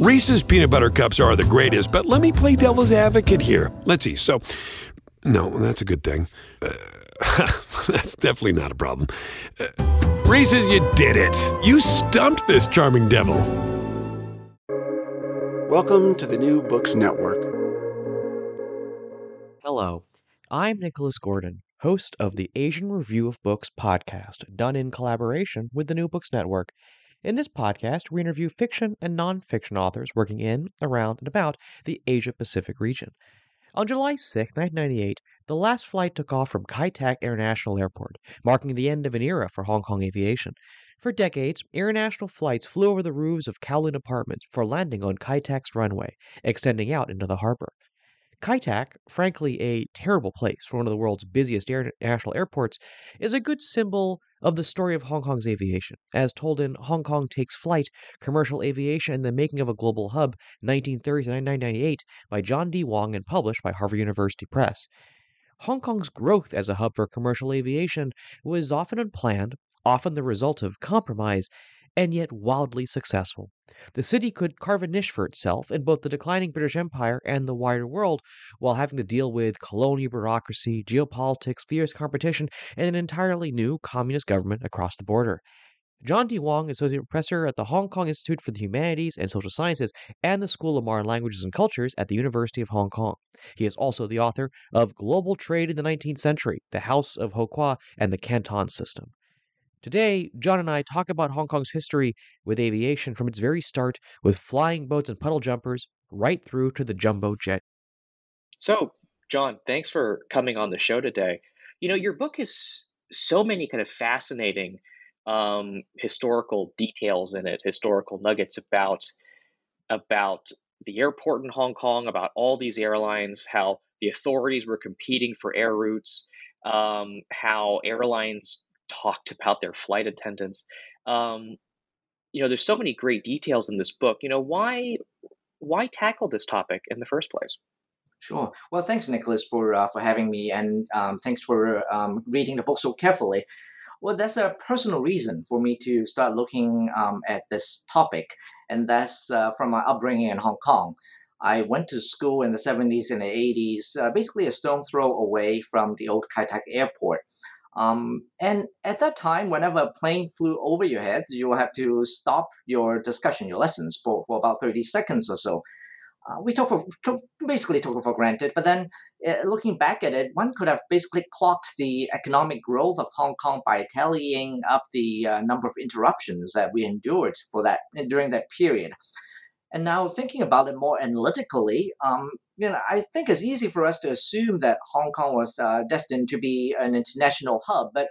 Reese's 0.00 0.42
peanut 0.42 0.70
butter 0.70 0.88
cups 0.88 1.20
are 1.20 1.36
the 1.36 1.44
greatest, 1.44 1.92
but 1.92 2.06
let 2.06 2.22
me 2.22 2.32
play 2.32 2.56
devil's 2.56 2.90
advocate 2.90 3.42
here. 3.42 3.70
Let's 3.84 4.02
see. 4.02 4.16
So, 4.16 4.40
no, 5.26 5.50
that's 5.58 5.82
a 5.82 5.84
good 5.84 6.02
thing. 6.02 6.26
Uh, 6.62 6.72
that's 7.86 8.16
definitely 8.16 8.54
not 8.54 8.72
a 8.72 8.74
problem. 8.74 9.08
Uh, 9.58 9.66
Reese's, 10.24 10.66
you 10.68 10.80
did 10.94 11.18
it. 11.18 11.36
You 11.62 11.82
stumped 11.82 12.48
this 12.48 12.66
charming 12.66 13.10
devil. 13.10 13.34
Welcome 15.68 16.14
to 16.14 16.26
the 16.26 16.38
New 16.38 16.62
Books 16.62 16.94
Network. 16.94 17.42
Hello, 19.62 20.04
I'm 20.50 20.78
Nicholas 20.78 21.18
Gordon, 21.18 21.60
host 21.82 22.16
of 22.18 22.36
the 22.36 22.50
Asian 22.54 22.90
Review 22.90 23.28
of 23.28 23.36
Books 23.42 23.68
podcast, 23.78 24.56
done 24.56 24.76
in 24.76 24.90
collaboration 24.90 25.68
with 25.74 25.88
the 25.88 25.94
New 25.94 26.08
Books 26.08 26.32
Network. 26.32 26.72
In 27.22 27.34
this 27.34 27.48
podcast, 27.48 28.10
we 28.10 28.22
interview 28.22 28.48
fiction 28.48 28.96
and 29.02 29.18
nonfiction 29.18 29.76
authors 29.76 30.08
working 30.14 30.40
in, 30.40 30.68
around, 30.80 31.18
and 31.18 31.28
about 31.28 31.58
the 31.84 32.00
Asia 32.06 32.32
Pacific 32.32 32.80
region. 32.80 33.10
On 33.74 33.86
July 33.86 34.16
6, 34.16 34.56
1998, 34.56 35.20
the 35.46 35.54
last 35.54 35.84
flight 35.84 36.14
took 36.14 36.32
off 36.32 36.48
from 36.48 36.64
Kai 36.64 36.88
Tak 36.88 37.18
International 37.20 37.78
Airport, 37.78 38.16
marking 38.42 38.74
the 38.74 38.88
end 38.88 39.06
of 39.06 39.14
an 39.14 39.20
era 39.20 39.50
for 39.50 39.64
Hong 39.64 39.82
Kong 39.82 40.02
aviation. 40.02 40.54
For 40.98 41.12
decades, 41.12 41.62
international 41.74 42.26
flights 42.26 42.64
flew 42.64 42.88
over 42.88 43.02
the 43.02 43.12
roofs 43.12 43.48
of 43.48 43.60
Kowloon 43.60 43.94
apartments 43.94 44.46
for 44.50 44.64
landing 44.64 45.04
on 45.04 45.18
Kai 45.18 45.40
Tak's 45.40 45.74
runway, 45.74 46.16
extending 46.42 46.90
out 46.90 47.10
into 47.10 47.26
the 47.26 47.36
harbor. 47.36 47.68
Kai 48.40 48.56
Tak, 48.56 48.96
frankly 49.10 49.60
a 49.60 49.84
terrible 49.92 50.32
place 50.32 50.64
for 50.66 50.78
one 50.78 50.86
of 50.86 50.90
the 50.90 50.96
world's 50.96 51.24
busiest 51.24 51.68
international 51.68 52.34
airports, 52.34 52.78
is 53.20 53.34
a 53.34 53.40
good 53.40 53.60
symbol 53.60 54.22
of 54.42 54.56
the 54.56 54.64
story 54.64 54.94
of 54.94 55.02
Hong 55.02 55.22
Kong's 55.22 55.46
aviation, 55.46 55.96
as 56.14 56.32
told 56.32 56.60
in 56.60 56.74
Hong 56.74 57.02
Kong 57.02 57.28
Takes 57.28 57.54
Flight 57.54 57.88
Commercial 58.20 58.62
Aviation 58.62 59.14
and 59.14 59.24
the 59.24 59.32
Making 59.32 59.60
of 59.60 59.68
a 59.68 59.74
Global 59.74 60.10
Hub, 60.10 60.36
1930 60.60 61.24
to 61.24 61.30
1998, 61.30 62.04
by 62.28 62.40
John 62.40 62.70
D. 62.70 62.82
Wong 62.84 63.14
and 63.14 63.26
published 63.26 63.62
by 63.62 63.72
Harvard 63.72 63.98
University 63.98 64.46
Press. 64.46 64.88
Hong 65.60 65.80
Kong's 65.80 66.08
growth 66.08 66.54
as 66.54 66.68
a 66.70 66.76
hub 66.76 66.94
for 66.94 67.06
commercial 67.06 67.52
aviation 67.52 68.12
was 68.42 68.72
often 68.72 68.98
unplanned, 68.98 69.56
often 69.84 70.14
the 70.14 70.22
result 70.22 70.62
of 70.62 70.80
compromise, 70.80 71.48
and 71.96 72.14
yet 72.14 72.32
wildly 72.32 72.86
successful. 72.86 73.50
The 73.94 74.02
city 74.02 74.30
could 74.30 74.58
carve 74.60 74.82
a 74.82 74.86
niche 74.86 75.10
for 75.10 75.24
itself 75.24 75.70
in 75.70 75.84
both 75.84 76.02
the 76.02 76.08
declining 76.08 76.50
British 76.50 76.76
Empire 76.76 77.20
and 77.24 77.46
the 77.46 77.54
wider 77.54 77.86
world, 77.86 78.20
while 78.58 78.74
having 78.74 78.96
to 78.98 79.04
deal 79.04 79.32
with 79.32 79.60
colonial 79.60 80.10
bureaucracy, 80.10 80.84
geopolitics, 80.84 81.66
fierce 81.68 81.92
competition, 81.92 82.48
and 82.76 82.86
an 82.86 82.94
entirely 82.94 83.50
new 83.50 83.78
communist 83.82 84.26
government 84.26 84.62
across 84.64 84.96
the 84.96 85.04
border. 85.04 85.40
John 86.02 86.26
D. 86.26 86.38
Wong, 86.38 86.70
Associate 86.70 87.06
Professor 87.06 87.46
at 87.46 87.56
the 87.56 87.64
Hong 87.64 87.90
Kong 87.90 88.08
Institute 88.08 88.40
for 88.40 88.52
the 88.52 88.60
Humanities 88.60 89.18
and 89.18 89.30
Social 89.30 89.50
Sciences 89.50 89.92
and 90.22 90.42
the 90.42 90.48
School 90.48 90.78
of 90.78 90.84
Modern 90.84 91.04
Languages 91.04 91.42
and 91.42 91.52
Cultures 91.52 91.94
at 91.98 92.08
the 92.08 92.14
University 92.14 92.62
of 92.62 92.70
Hong 92.70 92.88
Kong. 92.88 93.16
He 93.54 93.66
is 93.66 93.76
also 93.76 94.06
the 94.06 94.18
author 94.18 94.50
of 94.72 94.94
Global 94.94 95.36
Trade 95.36 95.68
in 95.68 95.76
the 95.76 95.82
19th 95.82 96.18
Century, 96.18 96.62
The 96.72 96.80
House 96.80 97.18
of 97.18 97.34
Houqua, 97.34 97.76
and 97.98 98.10
the 98.10 98.18
Canton 98.18 98.68
System. 98.68 99.12
Today, 99.82 100.30
John 100.38 100.60
and 100.60 100.70
I 100.70 100.82
talk 100.82 101.08
about 101.08 101.30
Hong 101.30 101.48
Kong's 101.48 101.70
history 101.70 102.14
with 102.44 102.60
aviation 102.60 103.14
from 103.14 103.28
its 103.28 103.38
very 103.38 103.62
start, 103.62 103.98
with 104.22 104.36
flying 104.36 104.86
boats 104.86 105.08
and 105.08 105.18
puddle 105.18 105.40
jumpers, 105.40 105.88
right 106.10 106.44
through 106.44 106.72
to 106.72 106.84
the 106.84 106.92
jumbo 106.92 107.34
jet. 107.34 107.62
So, 108.58 108.92
John, 109.30 109.58
thanks 109.66 109.88
for 109.88 110.20
coming 110.30 110.58
on 110.58 110.70
the 110.70 110.78
show 110.78 111.00
today. 111.00 111.40
You 111.80 111.88
know, 111.88 111.94
your 111.94 112.12
book 112.12 112.36
has 112.36 112.84
so 113.10 113.42
many 113.42 113.68
kind 113.68 113.80
of 113.80 113.88
fascinating 113.88 114.78
um, 115.26 115.82
historical 115.98 116.74
details 116.76 117.34
in 117.34 117.46
it, 117.46 117.60
historical 117.64 118.18
nuggets 118.22 118.58
about 118.58 119.04
about 119.88 120.46
the 120.86 120.98
airport 120.98 121.42
in 121.44 121.50
Hong 121.50 121.74
Kong, 121.74 122.06
about 122.06 122.30
all 122.36 122.56
these 122.56 122.78
airlines, 122.78 123.46
how 123.50 123.80
the 124.00 124.08
authorities 124.08 124.66
were 124.66 124.78
competing 124.78 125.34
for 125.40 125.54
air 125.54 125.74
routes, 125.74 126.26
um, 126.64 127.20
how 127.32 127.80
airlines 127.84 128.62
talked 128.90 129.30
about 129.30 129.60
their 129.60 129.72
flight 129.72 130.06
attendants. 130.06 130.64
Um, 131.06 131.56
you 132.32 132.42
know, 132.42 132.48
there's 132.48 132.64
so 132.64 132.76
many 132.76 132.94
great 132.94 133.24
details 133.24 133.68
in 133.68 133.78
this 133.78 133.92
book. 133.92 134.18
You 134.22 134.28
know, 134.28 134.40
why 134.40 134.96
why 135.58 135.86
tackle 135.86 136.28
this 136.28 136.46
topic 136.46 136.82
in 136.88 137.00
the 137.00 137.06
first 137.06 137.30
place? 137.30 137.56
Sure. 138.18 138.52
Well, 138.70 138.82
thanks, 138.82 139.08
Nicholas, 139.08 139.44
for 139.44 139.74
uh, 139.74 139.88
for 139.88 140.00
having 140.00 140.30
me, 140.30 140.50
and 140.52 140.86
um, 140.94 141.18
thanks 141.18 141.42
for 141.42 141.82
um, 141.92 142.22
reading 142.26 142.56
the 142.56 142.62
book 142.62 142.78
so 142.78 142.92
carefully. 142.92 143.44
Well, 144.02 144.16
that's 144.16 144.36
a 144.36 144.56
personal 144.66 145.00
reason 145.00 145.42
for 145.42 145.60
me 145.60 145.76
to 145.82 146.06
start 146.06 146.34
looking 146.34 146.88
um, 146.96 147.20
at 147.28 147.42
this 147.50 147.84
topic, 147.92 148.34
and 148.68 148.88
that's 148.88 149.30
uh, 149.30 149.50
from 149.56 149.70
my 149.70 149.80
upbringing 149.80 150.28
in 150.28 150.38
Hong 150.38 150.56
Kong. 150.64 150.94
I 151.42 151.62
went 151.62 151.88
to 151.88 152.00
school 152.00 152.42
in 152.42 152.52
the 152.52 152.58
70s 152.58 153.10
and 153.10 153.22
the 153.22 153.24
80s, 153.24 153.96
uh, 153.98 154.10
basically 154.10 154.46
a 154.46 154.50
stone 154.50 154.82
throw 154.84 155.10
away 155.18 155.62
from 155.62 155.94
the 155.96 156.08
old 156.08 156.26
Kai 156.34 156.44
Tak 156.44 156.62
airport. 156.68 157.20
Um, 157.76 158.22
and 158.40 158.64
at 158.84 159.00
that 159.00 159.16
time, 159.16 159.50
whenever 159.50 159.78
a 159.78 159.92
plane 159.98 160.28
flew 160.28 160.58
over 160.60 160.84
your 160.84 161.02
head, 161.02 161.24
you 161.28 161.48
will 161.48 161.56
have 161.56 161.72
to 161.76 162.04
stop 162.04 162.48
your 162.66 163.00
discussion, 163.00 163.48
your 163.48 163.58
lessons 163.58 164.00
for, 164.02 164.24
for 164.26 164.38
about 164.38 164.56
30 164.60 164.82
seconds 164.82 165.30
or 165.30 165.36
so. 165.36 165.62
Uh, 166.28 166.36
we 166.42 166.52
took, 166.52 166.68
for, 166.68 166.84
took 167.02 167.20
basically 167.46 167.80
took 167.80 167.96
it 167.96 168.04
for 168.04 168.14
granted, 168.14 168.52
but 168.54 168.64
then 168.64 168.88
uh, 169.26 169.36
looking 169.44 169.78
back 169.78 170.02
at 170.02 170.12
it, 170.12 170.30
one 170.34 170.52
could 170.54 170.68
have 170.68 170.80
basically 170.90 171.24
clocked 171.32 171.72
the 171.78 172.10
economic 172.12 172.62
growth 172.62 172.98
of 172.98 173.06
Hong 173.16 173.34
Kong 173.42 173.62
by 173.64 173.86
tallying 173.94 174.60
up 174.68 174.84
the 174.92 175.26
uh, 175.26 175.40
number 175.40 175.66
of 175.66 175.74
interruptions 175.80 176.52
that 176.54 176.70
we 176.74 176.84
endured 176.84 177.34
for 177.50 177.62
that 177.62 177.80
during 178.08 178.30
that 178.30 178.46
period. 178.56 178.92
And 179.72 179.84
now 179.84 180.08
thinking 180.08 180.42
about 180.42 180.68
it 180.68 180.74
more 180.76 181.00
analytically, 181.00 181.92
um, 182.04 182.30
you 182.56 182.68
know, 182.68 182.78
I 182.90 183.02
think 183.12 183.28
it's 183.28 183.44
easy 183.44 183.68
for 183.68 183.86
us 183.86 184.00
to 184.00 184.10
assume 184.10 184.58
that 184.58 184.78
Hong 184.92 185.12
Kong 185.12 185.34
was 185.34 185.58
uh, 185.58 185.82
destined 185.88 186.28
to 186.28 186.38
be 186.38 186.74
an 186.78 186.94
international 186.94 187.60
hub. 187.66 187.88
But 187.94 188.08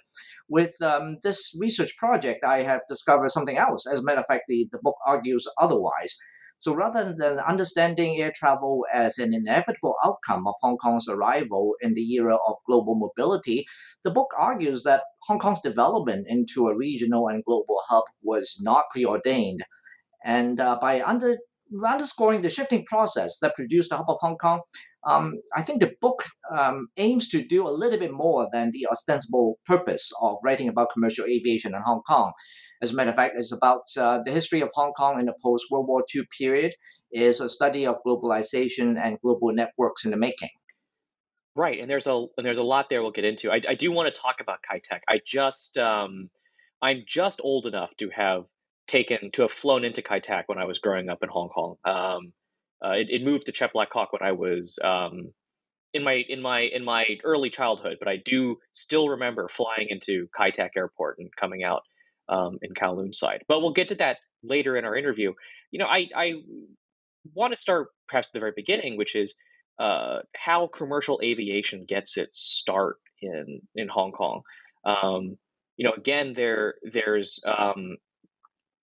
with 0.47 0.73
um, 0.81 1.17
this 1.21 1.55
research 1.59 1.95
project, 1.97 2.43
I 2.45 2.59
have 2.63 2.81
discovered 2.87 3.29
something 3.29 3.57
else. 3.57 3.85
As 3.85 3.99
a 3.99 4.03
matter 4.03 4.21
of 4.21 4.27
fact, 4.27 4.43
the, 4.47 4.67
the 4.71 4.79
book 4.81 4.95
argues 5.05 5.45
otherwise. 5.59 6.15
So 6.59 6.73
rather 6.73 7.13
than 7.13 7.39
understanding 7.39 8.19
air 8.19 8.33
travel 8.35 8.85
as 8.91 9.17
an 9.17 9.33
inevitable 9.33 9.95
outcome 10.03 10.45
of 10.45 10.55
Hong 10.61 10.75
Kong's 10.75 11.07
arrival 11.07 11.75
in 11.79 11.93
the 11.93 12.01
era 12.15 12.35
of 12.35 12.57
global 12.67 12.95
mobility, 12.95 13.65
the 14.03 14.11
book 14.11 14.31
argues 14.37 14.83
that 14.83 15.03
Hong 15.27 15.39
Kong's 15.39 15.61
development 15.61 16.27
into 16.27 16.67
a 16.67 16.75
regional 16.75 17.29
and 17.29 17.45
global 17.45 17.79
hub 17.87 18.03
was 18.21 18.57
not 18.61 18.89
preordained. 18.91 19.61
And 20.25 20.59
uh, 20.59 20.77
by 20.81 20.99
under 21.01 21.37
underscoring 21.85 22.41
the 22.41 22.49
shifting 22.49 22.85
process 22.85 23.37
that 23.41 23.55
produced 23.55 23.89
the 23.89 23.97
Hub 23.97 24.09
of 24.09 24.17
Hong 24.21 24.37
Kong, 24.37 24.61
um, 25.07 25.35
I 25.55 25.61
think 25.61 25.79
the 25.79 25.93
book 26.01 26.23
um, 26.57 26.87
aims 26.97 27.27
to 27.29 27.43
do 27.43 27.67
a 27.67 27.71
little 27.71 27.99
bit 27.99 28.11
more 28.11 28.47
than 28.51 28.71
the 28.71 28.87
ostensible 28.91 29.59
purpose 29.65 30.11
of 30.21 30.37
writing 30.43 30.67
about 30.67 30.89
commercial 30.91 31.25
aviation 31.25 31.73
in 31.73 31.81
Hong 31.85 32.01
Kong. 32.01 32.33
As 32.81 32.91
a 32.91 32.95
matter 32.95 33.09
of 33.09 33.15
fact, 33.15 33.35
it's 33.37 33.53
about 33.53 33.81
uh, 33.97 34.19
the 34.23 34.31
history 34.31 34.61
of 34.61 34.69
Hong 34.73 34.91
Kong 34.93 35.19
in 35.19 35.25
the 35.25 35.35
post 35.41 35.65
World 35.71 35.87
War 35.87 36.03
II 36.13 36.23
period, 36.37 36.73
is 37.11 37.41
a 37.41 37.49
study 37.49 37.85
of 37.85 37.97
globalization 38.05 38.99
and 39.01 39.19
global 39.21 39.53
networks 39.53 40.05
in 40.05 40.11
the 40.11 40.17
making. 40.17 40.49
Right, 41.55 41.79
and 41.79 41.89
there's 41.89 42.07
a 42.07 42.25
and 42.37 42.45
there's 42.45 42.57
a 42.57 42.63
lot 42.63 42.89
there 42.89 43.01
we'll 43.01 43.11
get 43.11 43.25
into. 43.25 43.51
I, 43.51 43.59
I 43.67 43.75
do 43.75 43.91
want 43.91 44.13
to 44.13 44.21
talk 44.21 44.35
about 44.39 44.59
Kai 44.61 44.81
Tak. 44.83 45.03
I 45.09 45.19
just 45.25 45.77
um, 45.77 46.29
I'm 46.81 47.03
just 47.07 47.41
old 47.43 47.65
enough 47.65 47.95
to 47.97 48.09
have 48.15 48.45
taken 48.89 49.31
to 49.31 49.43
have 49.43 49.51
flown 49.51 49.85
into 49.85 50.01
Kai 50.01 50.19
Tak 50.19 50.49
when 50.49 50.57
I 50.57 50.65
was 50.65 50.79
growing 50.79 51.09
up 51.09 51.23
in 51.23 51.29
Hong 51.29 51.49
Kong. 51.49 51.75
Um, 51.85 52.33
uh, 52.83 52.93
it, 52.93 53.09
it, 53.09 53.23
moved 53.23 53.45
to 53.45 53.51
Chek 53.51 53.71
Lap 53.75 53.89
Kok 53.89 54.13
when 54.13 54.21
I 54.21 54.31
was 54.31 54.79
um, 54.83 55.33
in 55.93 56.03
my 56.03 56.23
in 56.27 56.41
my 56.41 56.61
in 56.61 56.83
my 56.83 57.05
early 57.23 57.49
childhood, 57.49 57.97
but 57.99 58.07
I 58.07 58.17
do 58.17 58.57
still 58.71 59.09
remember 59.09 59.47
flying 59.47 59.87
into 59.89 60.27
Kai 60.35 60.51
Tak 60.51 60.71
Airport 60.75 61.19
and 61.19 61.29
coming 61.35 61.63
out 61.63 61.83
um, 62.27 62.57
in 62.61 62.73
Kowloon 62.73 63.13
side. 63.13 63.43
But 63.47 63.61
we'll 63.61 63.73
get 63.73 63.89
to 63.89 63.95
that 63.95 64.17
later 64.43 64.75
in 64.75 64.85
our 64.85 64.95
interview. 64.95 65.33
You 65.71 65.79
know, 65.79 65.87
I 65.87 66.07
I 66.15 66.33
want 67.33 67.53
to 67.53 67.61
start 67.61 67.89
perhaps 68.07 68.27
at 68.27 68.33
the 68.33 68.39
very 68.39 68.53
beginning, 68.55 68.97
which 68.97 69.15
is 69.15 69.35
uh, 69.77 70.19
how 70.35 70.67
commercial 70.67 71.19
aviation 71.23 71.85
gets 71.87 72.17
its 72.17 72.39
start 72.39 72.97
in 73.21 73.61
in 73.75 73.87
Hong 73.87 74.13
Kong. 74.13 74.41
Um, 74.85 75.37
you 75.75 75.85
know, 75.85 75.93
again, 75.97 76.33
there 76.33 76.75
there's 76.93 77.41
um, 77.45 77.97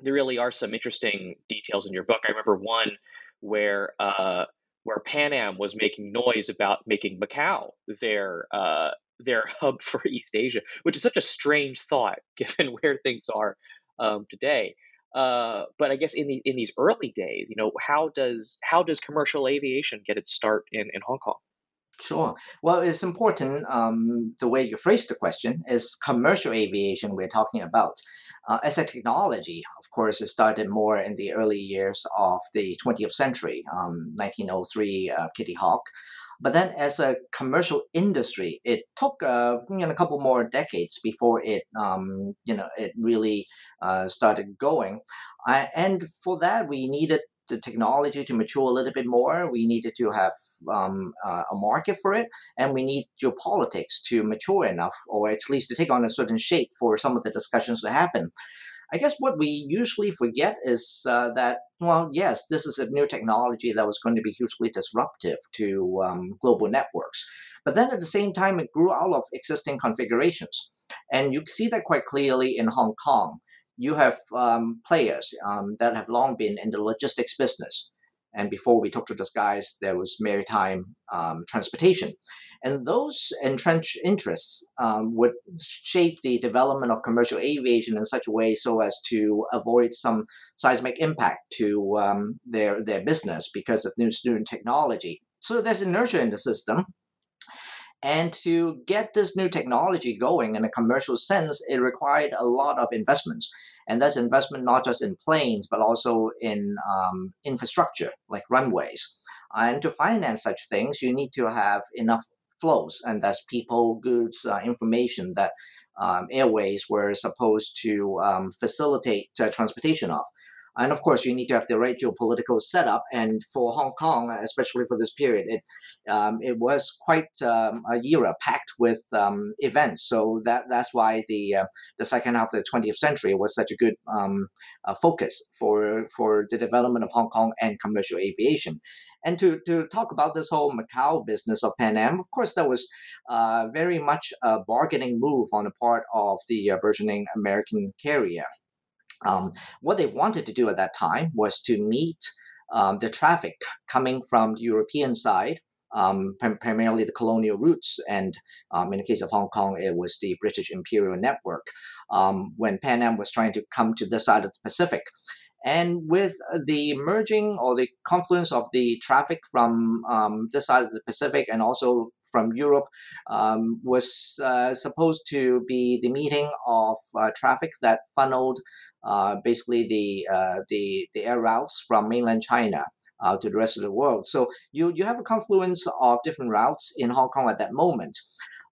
there 0.00 0.12
really 0.12 0.38
are 0.38 0.50
some 0.50 0.74
interesting 0.74 1.36
details 1.48 1.86
in 1.86 1.92
your 1.92 2.04
book. 2.04 2.20
I 2.26 2.30
remember 2.30 2.56
one 2.56 2.92
where 3.40 3.92
uh, 4.00 4.44
where 4.84 5.00
Pan 5.00 5.32
Am 5.32 5.58
was 5.58 5.76
making 5.76 6.12
noise 6.12 6.48
about 6.48 6.78
making 6.86 7.18
Macau 7.20 7.70
their 8.00 8.46
uh, 8.52 8.90
their 9.18 9.44
hub 9.60 9.82
for 9.82 10.06
East 10.06 10.34
Asia, 10.34 10.60
which 10.82 10.96
is 10.96 11.02
such 11.02 11.16
a 11.16 11.22
strange 11.22 11.80
thought 11.82 12.18
given 12.36 12.74
where 12.80 12.98
things 13.02 13.26
are 13.34 13.56
um, 13.98 14.26
today. 14.30 14.74
Uh, 15.14 15.64
but 15.78 15.90
I 15.90 15.96
guess 15.96 16.14
in 16.14 16.26
the 16.26 16.42
in 16.44 16.56
these 16.56 16.72
early 16.78 17.12
days, 17.14 17.46
you 17.48 17.56
know, 17.56 17.72
how 17.80 18.10
does 18.14 18.58
how 18.62 18.82
does 18.82 19.00
commercial 19.00 19.48
aviation 19.48 20.02
get 20.06 20.18
its 20.18 20.32
start 20.32 20.64
in, 20.72 20.88
in 20.92 21.00
Hong 21.06 21.18
Kong? 21.18 21.38
Sure. 21.98 22.34
Well, 22.62 22.80
it's 22.80 23.02
important 23.02 23.64
um, 23.70 24.34
the 24.38 24.48
way 24.48 24.62
you 24.62 24.76
phrase 24.76 25.06
the 25.06 25.14
question 25.14 25.62
is 25.66 25.94
commercial 25.94 26.52
aviation 26.52 27.16
we're 27.16 27.28
talking 27.28 27.62
about. 27.62 27.94
Uh, 28.48 28.58
as 28.62 28.78
a 28.78 28.84
technology, 28.84 29.62
of 29.78 29.90
course, 29.90 30.20
it 30.20 30.28
started 30.28 30.68
more 30.68 30.98
in 30.98 31.14
the 31.16 31.32
early 31.32 31.58
years 31.58 32.06
of 32.16 32.40
the 32.54 32.76
20th 32.84 33.12
century, 33.12 33.64
um, 33.72 34.12
1903 34.16 35.10
uh, 35.10 35.28
Kitty 35.36 35.54
Hawk. 35.54 35.82
But 36.40 36.52
then, 36.52 36.72
as 36.76 37.00
a 37.00 37.16
commercial 37.32 37.82
industry, 37.94 38.60
it 38.62 38.84
took 38.94 39.22
uh, 39.22 39.58
you 39.70 39.78
know, 39.78 39.90
a 39.90 39.94
couple 39.94 40.20
more 40.20 40.44
decades 40.44 41.00
before 41.02 41.40
it 41.42 41.62
um, 41.80 42.34
you 42.44 42.54
know 42.54 42.68
it 42.76 42.92
really 42.98 43.46
uh, 43.82 44.06
started 44.08 44.58
going. 44.58 45.00
and 45.46 46.02
for 46.22 46.38
that, 46.40 46.68
we 46.68 46.88
needed 46.88 47.20
the 47.48 47.60
technology 47.60 48.24
to 48.24 48.34
mature 48.34 48.68
a 48.70 48.72
little 48.72 48.92
bit 48.92 49.06
more. 49.06 49.50
We 49.50 49.66
needed 49.66 49.94
to 49.96 50.10
have 50.10 50.32
um, 50.74 51.12
uh, 51.24 51.42
a 51.50 51.54
market 51.54 51.96
for 52.00 52.14
it, 52.14 52.28
and 52.58 52.72
we 52.72 52.84
need 52.84 53.04
geopolitics 53.22 54.02
to 54.08 54.22
mature 54.22 54.64
enough, 54.64 54.94
or 55.08 55.28
at 55.28 55.38
least 55.50 55.68
to 55.70 55.74
take 55.74 55.90
on 55.90 56.04
a 56.04 56.10
certain 56.10 56.38
shape 56.38 56.70
for 56.78 56.96
some 56.96 57.16
of 57.16 57.22
the 57.22 57.30
discussions 57.30 57.80
to 57.82 57.90
happen. 57.90 58.30
I 58.92 58.98
guess 58.98 59.16
what 59.18 59.38
we 59.38 59.66
usually 59.68 60.12
forget 60.12 60.56
is 60.62 61.04
uh, 61.08 61.32
that, 61.32 61.58
well, 61.80 62.08
yes, 62.12 62.46
this 62.46 62.66
is 62.66 62.78
a 62.78 62.88
new 62.90 63.06
technology 63.06 63.72
that 63.72 63.86
was 63.86 63.98
going 63.98 64.14
to 64.14 64.22
be 64.22 64.30
hugely 64.30 64.70
disruptive 64.70 65.38
to 65.56 66.02
um, 66.04 66.38
global 66.40 66.68
networks. 66.68 67.26
But 67.64 67.74
then 67.74 67.90
at 67.90 67.98
the 67.98 68.06
same 68.06 68.32
time, 68.32 68.60
it 68.60 68.70
grew 68.72 68.92
out 68.92 69.12
of 69.12 69.24
existing 69.32 69.78
configurations. 69.78 70.70
And 71.12 71.34
you 71.34 71.42
see 71.46 71.66
that 71.68 71.82
quite 71.82 72.04
clearly 72.04 72.56
in 72.56 72.68
Hong 72.68 72.94
Kong 73.04 73.40
you 73.76 73.94
have 73.94 74.16
um, 74.34 74.80
players 74.86 75.34
um, 75.46 75.76
that 75.78 75.94
have 75.94 76.08
long 76.08 76.36
been 76.36 76.56
in 76.62 76.70
the 76.70 76.82
logistics 76.82 77.36
business. 77.36 77.90
And 78.34 78.50
before 78.50 78.80
we 78.80 78.90
took 78.90 79.06
to 79.06 79.14
those 79.14 79.30
guys, 79.30 79.76
there 79.80 79.96
was 79.96 80.18
maritime 80.20 80.94
um, 81.12 81.44
transportation. 81.48 82.12
And 82.62 82.86
those 82.86 83.32
entrenched 83.42 83.98
interests 84.04 84.66
um, 84.78 85.14
would 85.14 85.32
shape 85.60 86.18
the 86.22 86.38
development 86.38 86.92
of 86.92 87.02
commercial 87.02 87.38
aviation 87.38 87.96
in 87.96 88.04
such 88.04 88.26
a 88.26 88.32
way 88.32 88.54
so 88.54 88.80
as 88.80 88.98
to 89.08 89.46
avoid 89.52 89.92
some 89.92 90.24
seismic 90.56 90.98
impact 90.98 91.38
to 91.58 91.96
um, 91.98 92.40
their, 92.44 92.82
their 92.82 93.02
business 93.04 93.48
because 93.52 93.84
of 93.84 93.92
new 93.96 94.10
student 94.10 94.46
technology. 94.46 95.22
So 95.40 95.60
there's 95.60 95.82
inertia 95.82 96.20
in 96.20 96.30
the 96.30 96.38
system 96.38 96.86
and 98.02 98.32
to 98.44 98.82
get 98.86 99.14
this 99.14 99.36
new 99.36 99.48
technology 99.48 100.16
going 100.16 100.54
in 100.54 100.64
a 100.64 100.70
commercial 100.70 101.16
sense, 101.16 101.62
it 101.68 101.80
required 101.80 102.34
a 102.38 102.44
lot 102.44 102.78
of 102.78 102.88
investments. 102.92 103.50
And 103.88 104.02
that's 104.02 104.16
investment 104.16 104.64
not 104.64 104.84
just 104.84 105.02
in 105.02 105.16
planes, 105.24 105.68
but 105.70 105.80
also 105.80 106.30
in 106.40 106.76
um, 106.92 107.32
infrastructure 107.44 108.10
like 108.28 108.42
runways. 108.50 109.22
And 109.54 109.80
to 109.82 109.90
finance 109.90 110.42
such 110.42 110.68
things, 110.68 111.02
you 111.02 111.14
need 111.14 111.32
to 111.34 111.50
have 111.50 111.82
enough 111.94 112.24
flows, 112.60 113.00
and 113.04 113.20
that's 113.22 113.44
people, 113.48 113.96
goods, 113.96 114.44
uh, 114.44 114.60
information 114.64 115.34
that 115.36 115.52
um, 116.00 116.26
airways 116.30 116.86
were 116.88 117.14
supposed 117.14 117.78
to 117.82 118.18
um, 118.22 118.50
facilitate 118.52 119.28
uh, 119.40 119.50
transportation 119.50 120.10
of. 120.10 120.24
And 120.78 120.92
of 120.92 121.00
course, 121.00 121.24
you 121.24 121.34
need 121.34 121.46
to 121.46 121.54
have 121.54 121.66
the 121.68 121.78
right 121.78 121.96
geopolitical 121.96 122.60
setup. 122.60 123.04
And 123.12 123.40
for 123.52 123.72
Hong 123.72 123.92
Kong, 123.98 124.30
especially 124.42 124.84
for 124.88 124.98
this 124.98 125.12
period, 125.12 125.46
it 125.48 125.62
um, 126.10 126.38
it 126.40 126.58
was 126.58 126.96
quite 127.00 127.30
um, 127.42 127.82
a 127.90 128.00
era 128.04 128.34
packed 128.40 128.72
with 128.78 129.02
um, 129.12 129.54
events. 129.58 130.06
So 130.08 130.40
that 130.44 130.64
that's 130.68 130.92
why 130.92 131.22
the 131.28 131.54
uh, 131.56 131.64
the 131.98 132.04
second 132.04 132.34
half 132.34 132.48
of 132.52 132.62
the 132.62 132.64
20th 132.72 132.96
century 132.96 133.34
was 133.34 133.54
such 133.54 133.70
a 133.70 133.76
good 133.76 133.94
um, 134.14 134.48
uh, 134.84 134.94
focus 134.94 135.50
for 135.58 136.06
for 136.16 136.46
the 136.50 136.58
development 136.58 137.04
of 137.04 137.10
Hong 137.12 137.28
Kong 137.28 137.52
and 137.60 137.80
commercial 137.80 138.18
aviation. 138.18 138.80
And 139.26 139.40
to, 139.40 139.58
to 139.66 139.88
talk 139.88 140.12
about 140.12 140.34
this 140.34 140.50
whole 140.50 140.72
Macau 140.72 141.26
business 141.26 141.64
of 141.64 141.72
Pan 141.80 141.96
Am, 141.96 142.20
of 142.20 142.30
course, 142.32 142.54
that 142.54 142.68
was 142.68 142.88
uh, 143.28 143.66
very 143.74 143.98
much 143.98 144.32
a 144.44 144.60
bargaining 144.60 145.18
move 145.18 145.48
on 145.52 145.64
the 145.64 145.72
part 145.82 146.04
of 146.14 146.38
the 146.48 146.70
uh, 146.70 146.78
burgeoning 146.80 147.26
American 147.34 147.92
carrier. 148.00 148.44
Um, 149.24 149.50
what 149.80 149.98
they 149.98 150.06
wanted 150.06 150.46
to 150.46 150.52
do 150.52 150.68
at 150.68 150.76
that 150.76 150.94
time 150.94 151.30
was 151.34 151.60
to 151.62 151.78
meet 151.78 152.18
um, 152.72 152.98
the 152.98 153.10
traffic 153.10 153.54
coming 153.88 154.22
from 154.28 154.54
the 154.54 154.62
European 154.62 155.14
side, 155.14 155.60
um, 155.94 156.36
prim- 156.38 156.58
primarily 156.58 157.04
the 157.04 157.12
colonial 157.12 157.56
routes, 157.56 157.98
and 158.08 158.34
um, 158.72 158.92
in 158.92 158.98
the 158.98 159.06
case 159.06 159.22
of 159.22 159.30
Hong 159.30 159.48
Kong, 159.48 159.80
it 159.80 159.96
was 159.96 160.18
the 160.20 160.36
British 160.40 160.70
Imperial 160.70 161.16
Network. 161.16 161.66
Um, 162.10 162.54
when 162.56 162.78
Pan 162.78 163.02
Am 163.02 163.16
was 163.16 163.30
trying 163.30 163.52
to 163.52 163.64
come 163.74 163.94
to 163.94 164.06
this 164.06 164.26
side 164.26 164.44
of 164.44 164.52
the 164.52 164.60
Pacific, 164.64 165.02
and 165.64 166.02
with 166.08 166.34
the 166.66 166.94
merging 166.96 167.58
or 167.60 167.74
the 167.74 167.88
confluence 168.06 168.52
of 168.52 168.68
the 168.72 169.00
traffic 169.02 169.40
from 169.50 170.02
um, 170.08 170.48
this 170.52 170.66
side 170.66 170.84
of 170.84 170.92
the 170.92 171.00
Pacific 171.06 171.46
and 171.52 171.62
also 171.62 172.10
from 172.30 172.52
Europe, 172.54 172.86
um, 173.30 173.80
was 173.82 174.38
uh, 174.42 174.74
supposed 174.74 175.22
to 175.28 175.64
be 175.66 175.98
the 176.02 176.10
meeting 176.10 176.50
of 176.66 176.96
uh, 177.20 177.30
traffic 177.36 177.70
that 177.82 178.00
funneled 178.14 178.60
uh, 179.04 179.36
basically 179.42 179.86
the, 179.88 180.26
uh, 180.32 180.56
the, 180.68 181.08
the 181.14 181.24
air 181.24 181.40
routes 181.40 181.84
from 181.86 182.08
mainland 182.08 182.42
China. 182.42 182.84
Uh, 183.18 183.34
to 183.34 183.48
the 183.48 183.56
rest 183.56 183.78
of 183.78 183.82
the 183.82 183.90
world. 183.90 184.26
So 184.26 184.46
you, 184.72 184.92
you 184.94 185.04
have 185.04 185.18
a 185.18 185.22
confluence 185.22 185.86
of 186.02 186.18
different 186.22 186.50
routes 186.50 186.92
in 186.98 187.08
Hong 187.08 187.30
Kong 187.30 187.48
at 187.48 187.56
that 187.56 187.72
moment. 187.72 188.14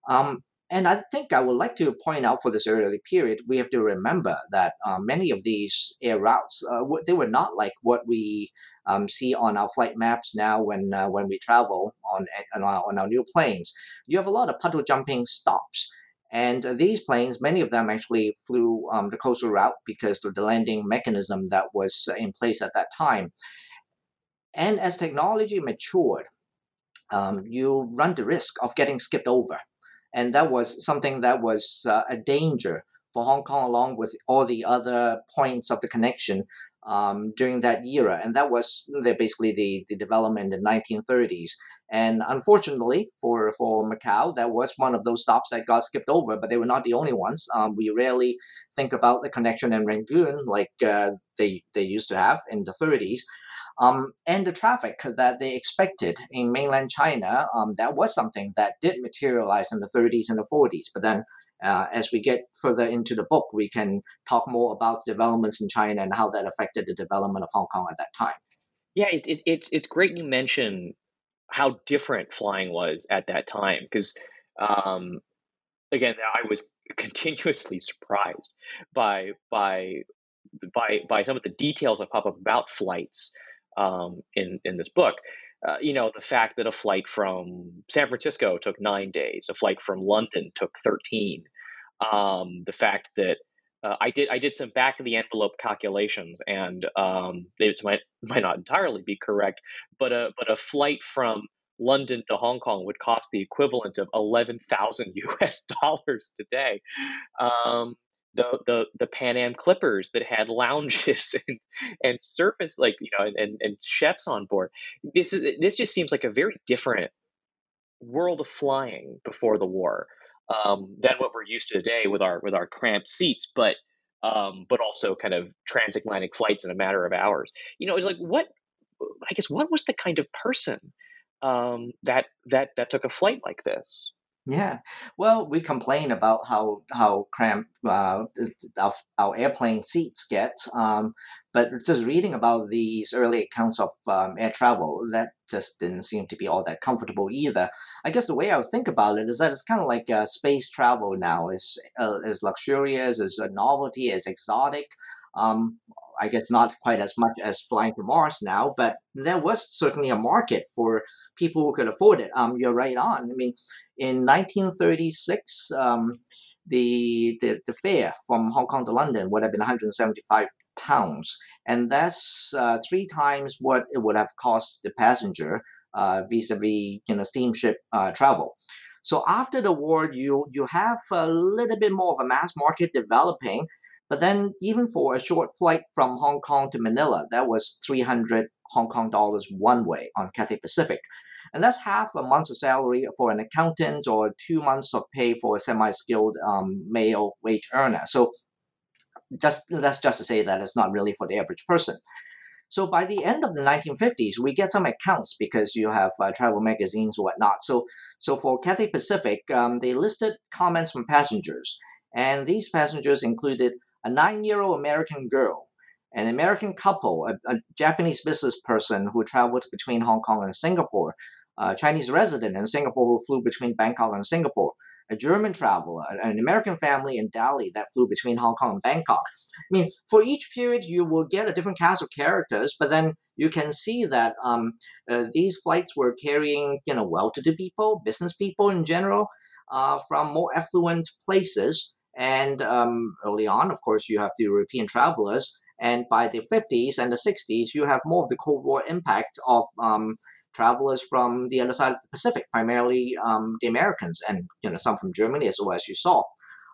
Um, 0.07 0.43
and 0.71 0.87
I 0.87 1.03
think 1.11 1.31
I 1.31 1.41
would 1.41 1.55
like 1.55 1.75
to 1.75 1.95
point 2.03 2.25
out 2.25 2.39
for 2.41 2.49
this 2.49 2.65
early 2.65 2.99
period, 3.07 3.39
we 3.47 3.57
have 3.57 3.69
to 3.69 3.83
remember 3.83 4.35
that 4.51 4.73
uh, 4.85 4.97
many 4.99 5.29
of 5.29 5.43
these 5.43 5.93
air 6.01 6.19
routes, 6.19 6.63
uh, 6.71 6.81
they 7.05 7.13
were 7.13 7.27
not 7.27 7.55
like 7.55 7.73
what 7.83 8.07
we 8.07 8.49
um, 8.87 9.07
see 9.07 9.35
on 9.35 9.57
our 9.57 9.69
flight 9.75 9.93
maps 9.95 10.35
now 10.35 10.63
when 10.63 10.91
uh, 10.91 11.07
when 11.07 11.27
we 11.27 11.37
travel 11.37 11.93
on 12.11 12.25
on 12.55 12.63
our, 12.63 12.83
on 12.87 12.97
our 12.97 13.07
new 13.07 13.23
planes. 13.31 13.73
You 14.07 14.17
have 14.17 14.25
a 14.25 14.31
lot 14.31 14.49
of 14.49 14.59
puddle 14.59 14.81
jumping 14.81 15.25
stops. 15.25 15.89
And 16.31 16.63
these 16.63 17.01
planes, 17.01 17.39
many 17.39 17.61
of 17.61 17.69
them 17.69 17.89
actually 17.89 18.35
flew 18.47 18.89
um, 18.91 19.09
the 19.09 19.17
coastal 19.17 19.51
route 19.51 19.75
because 19.85 20.25
of 20.25 20.33
the 20.33 20.41
landing 20.41 20.83
mechanism 20.85 21.49
that 21.49 21.65
was 21.73 22.09
in 22.17 22.33
place 22.37 22.61
at 22.61 22.71
that 22.73 22.87
time. 22.97 23.31
And 24.55 24.79
as 24.79 24.97
technology 24.97 25.59
matured, 25.59 26.25
um, 27.11 27.43
you 27.45 27.87
run 27.93 28.15
the 28.15 28.25
risk 28.25 28.55
of 28.63 28.75
getting 28.75 28.99
skipped 28.99 29.27
over 29.27 29.59
and 30.15 30.33
that 30.33 30.49
was 30.49 30.83
something 30.83 31.21
that 31.21 31.41
was 31.41 31.85
uh, 31.87 32.01
a 32.09 32.17
danger 32.17 32.83
for 33.13 33.23
Hong 33.25 33.43
Kong, 33.43 33.65
along 33.69 33.97
with 33.97 34.15
all 34.27 34.45
the 34.45 34.65
other 34.65 35.21
points 35.35 35.69
of 35.69 35.81
the 35.81 35.87
connection 35.87 36.45
um, 36.87 37.33
during 37.35 37.59
that 37.59 37.85
era. 37.85 38.19
And 38.23 38.33
that 38.35 38.49
was 38.49 38.89
basically 39.17 39.51
the, 39.51 39.85
the 39.89 39.97
development 39.97 40.53
in 40.53 40.63
the 40.63 40.69
1930s. 40.69 41.51
And 41.91 42.23
unfortunately 42.27 43.09
for, 43.21 43.51
for 43.57 43.89
Macau, 43.89 44.33
that 44.35 44.51
was 44.51 44.73
one 44.77 44.95
of 44.95 45.03
those 45.03 45.21
stops 45.21 45.51
that 45.51 45.65
got 45.65 45.83
skipped 45.83 46.09
over, 46.09 46.35
but 46.37 46.49
they 46.49 46.57
were 46.57 46.65
not 46.65 46.83
the 46.83 46.93
only 46.93 47.13
ones. 47.13 47.47
Um, 47.55 47.75
we 47.75 47.93
rarely 47.95 48.37
think 48.75 48.91
about 48.91 49.21
the 49.21 49.29
connection 49.29 49.71
in 49.71 49.85
Rangoon 49.85 50.45
like 50.45 50.71
uh, 50.85 51.11
they, 51.37 51.63
they 51.73 51.83
used 51.83 52.07
to 52.09 52.17
have 52.17 52.39
in 52.49 52.63
the 52.63 52.73
30s. 52.81 53.19
Um, 53.81 54.13
and 54.25 54.47
the 54.47 54.53
traffic 54.53 54.99
that 55.03 55.39
they 55.39 55.53
expected 55.53 56.17
in 56.31 56.51
mainland 56.51 56.89
China, 56.89 57.47
um, 57.53 57.73
that 57.77 57.95
was 57.95 58.15
something 58.15 58.53
that 58.55 58.75
did 58.81 59.01
materialize 59.01 59.71
in 59.71 59.79
the 59.79 59.89
30s 59.93 60.29
and 60.29 60.37
the 60.37 60.47
40s. 60.51 60.89
But 60.93 61.03
then, 61.03 61.23
uh, 61.63 61.87
as 61.91 62.09
we 62.11 62.21
get 62.21 62.45
further 62.61 62.85
into 62.85 63.15
the 63.15 63.25
book, 63.29 63.47
we 63.53 63.69
can 63.69 64.01
talk 64.29 64.45
more 64.47 64.73
about 64.73 65.05
developments 65.05 65.61
in 65.61 65.67
China 65.67 66.01
and 66.01 66.13
how 66.13 66.29
that 66.29 66.47
affected 66.47 66.85
the 66.87 66.93
development 66.93 67.43
of 67.43 67.49
Hong 67.53 67.67
Kong 67.67 67.87
at 67.89 67.97
that 67.97 68.13
time. 68.17 68.35
Yeah, 68.95 69.09
it, 69.11 69.27
it, 69.27 69.41
it's 69.45 69.69
it's 69.73 69.87
great 69.87 70.15
you 70.15 70.23
mention 70.23 70.93
how 71.49 71.79
different 71.85 72.33
flying 72.33 72.71
was 72.71 73.05
at 73.09 73.27
that 73.27 73.47
time 73.47 73.79
because, 73.83 74.15
um, 74.59 75.19
again, 75.91 76.15
I 76.33 76.47
was 76.47 76.69
continuously 76.97 77.79
surprised 77.79 78.53
by 78.93 79.31
by 79.51 80.03
by 80.73 80.99
by 81.07 81.23
some 81.23 81.37
of 81.37 81.43
the 81.43 81.49
details 81.49 81.99
that 81.99 82.09
pop 82.09 82.25
up 82.25 82.39
about 82.39 82.69
flights 82.69 83.31
um, 83.77 84.21
in 84.33 84.59
in 84.65 84.77
this 84.77 84.89
book. 84.89 85.15
Uh, 85.67 85.77
you 85.81 85.93
know, 85.93 86.11
the 86.13 86.21
fact 86.21 86.57
that 86.57 86.67
a 86.67 86.71
flight 86.71 87.07
from 87.07 87.71
San 87.89 88.07
Francisco 88.07 88.57
took 88.57 88.79
nine 88.79 89.09
days, 89.11 89.47
a 89.49 89.53
flight 89.55 89.81
from 89.81 89.99
London 89.99 90.51
took 90.53 90.75
13. 90.83 91.43
Um, 92.11 92.63
the 92.67 92.73
fact 92.73 93.09
that 93.15 93.37
uh, 93.85 93.95
I 94.01 94.09
did 94.09 94.29
I 94.29 94.39
did 94.39 94.55
some 94.55 94.69
back 94.69 94.99
of 94.99 95.05
the 95.05 95.15
envelope 95.15 95.57
calculations, 95.59 96.41
and 96.47 96.85
um, 96.95 97.45
this 97.59 97.83
might 97.83 97.99
might 98.23 98.41
not 98.41 98.57
entirely 98.57 99.03
be 99.03 99.17
correct, 99.17 99.61
but 99.99 100.11
a 100.11 100.31
but 100.37 100.49
a 100.49 100.55
flight 100.55 101.03
from 101.03 101.43
London 101.77 102.23
to 102.29 102.37
Hong 102.37 102.59
Kong 102.59 102.85
would 102.85 102.99
cost 102.99 103.29
the 103.31 103.41
equivalent 103.41 103.99
of 103.99 104.07
eleven 104.13 104.57
thousand 104.59 105.11
U.S. 105.15 105.65
dollars 105.81 106.31
today. 106.35 106.81
Um, 107.39 107.95
the, 108.33 108.59
the 108.65 108.85
the 108.99 109.07
Pan 109.07 109.37
Am 109.37 109.53
Clippers 109.53 110.09
that 110.11 110.23
had 110.23 110.49
lounges 110.49 111.35
and, 111.47 111.59
and 112.03 112.17
surface 112.21 112.79
like 112.79 112.95
you 112.99 113.09
know 113.17 113.25
and, 113.25 113.57
and 113.61 113.77
chefs 113.83 114.27
on 114.27 114.45
board. 114.45 114.71
This 115.13 115.31
is 115.31 115.45
this 115.59 115.77
just 115.77 115.93
seems 115.93 116.11
like 116.11 116.23
a 116.23 116.31
very 116.31 116.55
different 116.65 117.11
world 118.01 118.41
of 118.41 118.47
flying 118.47 119.19
before 119.23 119.57
the 119.57 119.65
war 119.65 120.07
um, 120.49 120.95
than 120.99 121.13
what 121.17 121.33
we're 121.33 121.43
used 121.45 121.69
to 121.69 121.75
today 121.75 122.03
with 122.07 122.21
our 122.21 122.39
with 122.43 122.53
our 122.53 122.67
cramped 122.67 123.09
seats, 123.09 123.51
but 123.55 123.75
um, 124.23 124.65
but 124.69 124.79
also 124.79 125.15
kind 125.15 125.33
of 125.33 125.49
transatlantic 125.67 126.35
flights 126.35 126.65
in 126.65 126.71
a 126.71 126.75
matter 126.75 127.05
of 127.05 127.13
hours. 127.13 127.51
You 127.77 127.87
know, 127.87 127.95
it's 127.95 128.05
like 128.05 128.17
what 128.17 128.47
I 129.01 129.33
guess 129.33 129.49
what 129.49 129.71
was 129.71 129.83
the 129.83 129.93
kind 129.93 130.19
of 130.19 130.27
person 130.31 130.79
um, 131.41 131.91
that 132.03 132.25
that 132.47 132.69
that 132.77 132.89
took 132.89 133.05
a 133.05 133.09
flight 133.09 133.41
like 133.45 133.63
this? 133.63 134.11
Yeah, 134.47 134.79
well, 135.17 135.47
we 135.49 135.59
complain 135.59 136.11
about 136.11 136.41
how 136.47 136.83
how 136.91 137.27
cramped 137.33 137.71
uh, 137.83 138.25
our, 138.79 138.93
our 139.17 139.35
airplane 139.35 139.81
seats 139.81 140.23
get, 140.29 140.53
um, 140.75 141.15
but 141.51 141.71
just 141.83 142.05
reading 142.05 142.35
about 142.35 142.69
these 142.69 143.11
early 143.11 143.41
accounts 143.41 143.79
of 143.79 143.89
um, 144.07 144.35
air 144.37 144.51
travel, 144.51 145.01
that 145.11 145.29
just 145.49 145.79
didn't 145.79 146.03
seem 146.03 146.27
to 146.27 146.35
be 146.35 146.47
all 146.47 146.63
that 146.63 146.81
comfortable 146.81 147.27
either. 147.31 147.71
I 148.05 148.11
guess 148.11 148.27
the 148.27 148.35
way 148.35 148.51
I 148.51 148.57
would 148.57 148.67
think 148.69 148.87
about 148.87 149.17
it 149.17 149.29
is 149.31 149.39
that 149.39 149.51
it's 149.51 149.63
kind 149.63 149.81
of 149.81 149.87
like 149.87 150.11
uh, 150.11 150.25
space 150.25 150.69
travel 150.69 151.15
now. 151.17 151.49
is 151.49 151.81
uh, 151.99 152.19
is 152.23 152.43
luxurious, 152.43 153.17
is 153.19 153.39
a 153.39 153.49
novelty, 153.49 154.09
is 154.11 154.27
exotic. 154.27 154.91
Um, 155.35 155.79
I 156.19 156.27
guess 156.29 156.49
not 156.49 156.75
quite 156.81 156.99
as 156.99 157.13
much 157.17 157.37
as 157.43 157.61
flying 157.61 157.93
to 157.95 158.03
Mars 158.03 158.39
now, 158.41 158.73
but 158.77 158.97
there 159.15 159.37
was 159.37 159.67
certainly 159.69 160.09
a 160.09 160.15
market 160.15 160.63
for 160.75 161.03
people 161.37 161.63
who 161.63 161.73
could 161.73 161.87
afford 161.89 162.21
it. 162.21 162.31
Um, 162.35 162.55
you're 162.57 162.73
right 162.73 162.95
on. 162.95 163.29
I 163.31 163.33
mean, 163.35 163.53
in 163.97 164.25
1936, 164.25 165.71
um, 165.77 166.13
the, 166.67 167.37
the 167.41 167.59
the 167.67 167.73
fare 167.73 168.13
from 168.25 168.51
Hong 168.51 168.65
Kong 168.65 168.85
to 168.85 168.91
London 168.91 169.29
would 169.29 169.43
have 169.43 169.51
been 169.51 169.59
175 169.59 170.47
pounds, 170.79 171.37
and 171.67 171.91
that's 171.91 172.53
uh, 172.57 172.79
three 172.89 173.07
times 173.07 173.57
what 173.59 173.83
it 173.91 173.99
would 173.99 174.17
have 174.17 174.29
cost 174.41 174.81
the 174.83 174.91
passenger 174.97 175.61
uh, 175.93 176.23
vis-a-vis 176.29 176.99
you 177.07 177.15
know 177.15 177.23
steamship 177.23 177.77
uh, 177.93 178.11
travel. 178.11 178.55
So 179.03 179.23
after 179.27 179.61
the 179.61 179.71
war, 179.71 180.09
you 180.11 180.47
you 180.51 180.65
have 180.71 180.97
a 181.11 181.29
little 181.29 181.77
bit 181.77 181.93
more 181.93 182.13
of 182.13 182.25
a 182.25 182.27
mass 182.27 182.53
market 182.57 182.91
developing, 182.93 183.67
but 184.09 184.19
then, 184.19 184.53
even 184.61 184.87
for 184.87 185.15
a 185.15 185.19
short 185.19 185.49
flight 185.57 185.81
from 185.93 186.17
Hong 186.17 186.39
Kong 186.41 186.69
to 186.71 186.79
Manila, 186.79 187.25
that 187.31 187.47
was 187.47 187.77
300 187.85 188.47
Hong 188.71 188.87
Kong 188.87 189.09
dollars 189.09 189.47
one 189.57 189.85
way 189.85 190.11
on 190.15 190.29
Cathay 190.35 190.59
Pacific. 190.59 190.99
And 191.55 191.63
that's 191.63 191.81
half 191.83 192.09
a 192.15 192.21
month's 192.21 192.59
salary 192.59 193.07
for 193.17 193.31
an 193.31 193.39
accountant 193.39 194.07
or 194.07 194.35
two 194.45 194.61
months 194.61 194.93
of 194.93 195.03
pay 195.13 195.33
for 195.35 195.55
a 195.55 195.59
semi 195.59 195.89
skilled 195.91 196.35
um, 196.47 196.83
male 196.87 197.37
wage 197.41 197.69
earner. 197.73 198.01
So, 198.05 198.31
just 199.41 199.63
that's 199.69 200.01
just 200.01 200.17
to 200.17 200.25
say 200.25 200.41
that 200.43 200.61
it's 200.61 200.75
not 200.75 200.91
really 200.91 201.13
for 201.17 201.27
the 201.27 201.39
average 201.39 201.63
person. 201.65 201.95
So 202.67 202.87
by 202.87 203.05
the 203.05 203.23
end 203.23 203.45
of 203.45 203.55
the 203.55 203.61
1950s, 203.61 204.33
we 204.37 204.51
get 204.51 204.69
some 204.69 204.85
accounts 204.85 205.37
because 205.39 205.75
you 205.75 205.91
have 205.91 206.11
uh, 206.21 206.33
travel 206.35 206.59
magazines 206.59 207.15
whatnot. 207.17 207.63
So, 207.63 207.85
so 208.19 208.35
for 208.35 208.59
Cathay 208.59 208.89
Pacific, 208.89 209.49
um, 209.49 209.79
they 209.79 209.93
listed 209.93 210.33
comments 210.53 210.91
from 210.91 211.05
passengers, 211.07 211.79
and 212.13 212.45
these 212.45 212.69
passengers 212.69 213.23
included 213.23 213.73
a 214.03 214.09
nine 214.09 214.43
year 214.43 214.59
old 214.59 214.77
American 214.77 215.29
girl, 215.29 215.69
an 216.13 216.27
American 216.27 216.73
couple, 216.73 217.27
a, 217.29 217.53
a, 217.53 217.59
Japanese 217.77 218.21
business 218.21 218.59
person 218.61 219.09
who 219.13 219.23
traveled 219.23 219.65
between 219.71 220.01
Hong 220.01 220.21
Kong 220.21 220.43
and 220.43 220.53
Singapore, 220.53 221.15
a 221.57 221.75
Chinese 221.75 222.11
resident 222.11 222.57
in 222.57 222.67
Singapore 222.67 223.05
who 223.05 223.25
flew 223.25 223.41
between 223.41 223.75
Bangkok 223.75 224.13
and 224.13 224.25
Singapore, 224.25 224.73
a 225.09 225.15
German 225.15 225.53
traveler, 225.53 226.03
an 226.21 226.39
American 226.39 226.77
family 226.77 227.17
in 227.17 227.29
Delhi 227.29 227.71
that 227.73 227.87
flew 227.93 228.07
between 228.07 228.37
Hong 228.37 228.55
Kong 228.55 228.73
and 228.73 228.81
Bangkok. 228.81 229.23
I 229.57 229.69
mean, 229.71 229.89
for 230.09 230.23
each 230.23 230.51
period, 230.53 230.83
you 230.83 231.05
will 231.05 231.25
get 231.25 231.49
a 231.49 231.53
different 231.53 231.77
cast 231.77 232.01
of 232.01 232.09
characters, 232.17 232.75
but 232.79 232.89
then 232.89 233.13
you 233.35 233.49
can 233.49 233.71
see 233.71 234.05
that 234.05 234.35
um, 234.43 234.73
uh, 235.09 235.25
these 235.33 235.57
flights 235.63 235.95
were 235.95 236.13
carrying, 236.13 236.79
you 236.85 236.93
know, 236.93 237.07
well-to-do 237.07 237.55
people, 237.55 238.01
business 238.03 238.33
people 238.33 238.69
in 238.69 238.83
general, 238.83 239.27
uh, 239.71 239.99
from 240.07 240.33
more 240.33 240.49
affluent 240.55 241.07
places 241.25 241.93
and 242.17 242.61
um, 242.61 243.15
early 243.25 243.47
on, 243.47 243.71
of 243.71 243.81
course, 243.81 244.07
you 244.09 244.19
have 244.19 244.31
the 244.37 244.45
European 244.45 244.87
travelers. 244.87 245.59
And 245.79 246.05
by 246.09 246.27
the 246.27 246.41
50s 246.51 246.97
and 246.97 247.11
the 247.11 247.17
60s, 247.17 247.73
you 247.73 247.85
have 247.85 247.99
more 248.05 248.23
of 248.23 248.29
the 248.29 248.37
Cold 248.37 248.63
War 248.63 248.83
impact 248.87 249.37
of 249.47 249.65
um, 249.81 250.15
travelers 250.53 251.03
from 251.09 251.49
the 251.49 251.59
other 251.59 251.73
side 251.73 251.91
of 251.91 252.01
the 252.01 252.07
Pacific, 252.11 252.45
primarily 252.51 253.15
um, 253.25 253.57
the 253.61 253.67
Americans, 253.67 254.19
and 254.27 254.47
you 254.61 254.69
know 254.69 254.77
some 254.77 254.97
from 254.97 255.13
Germany 255.13 255.47
as 255.47 255.57
well 255.59 255.75
as 255.75 255.87
you 255.87 255.95
saw. 255.95 256.23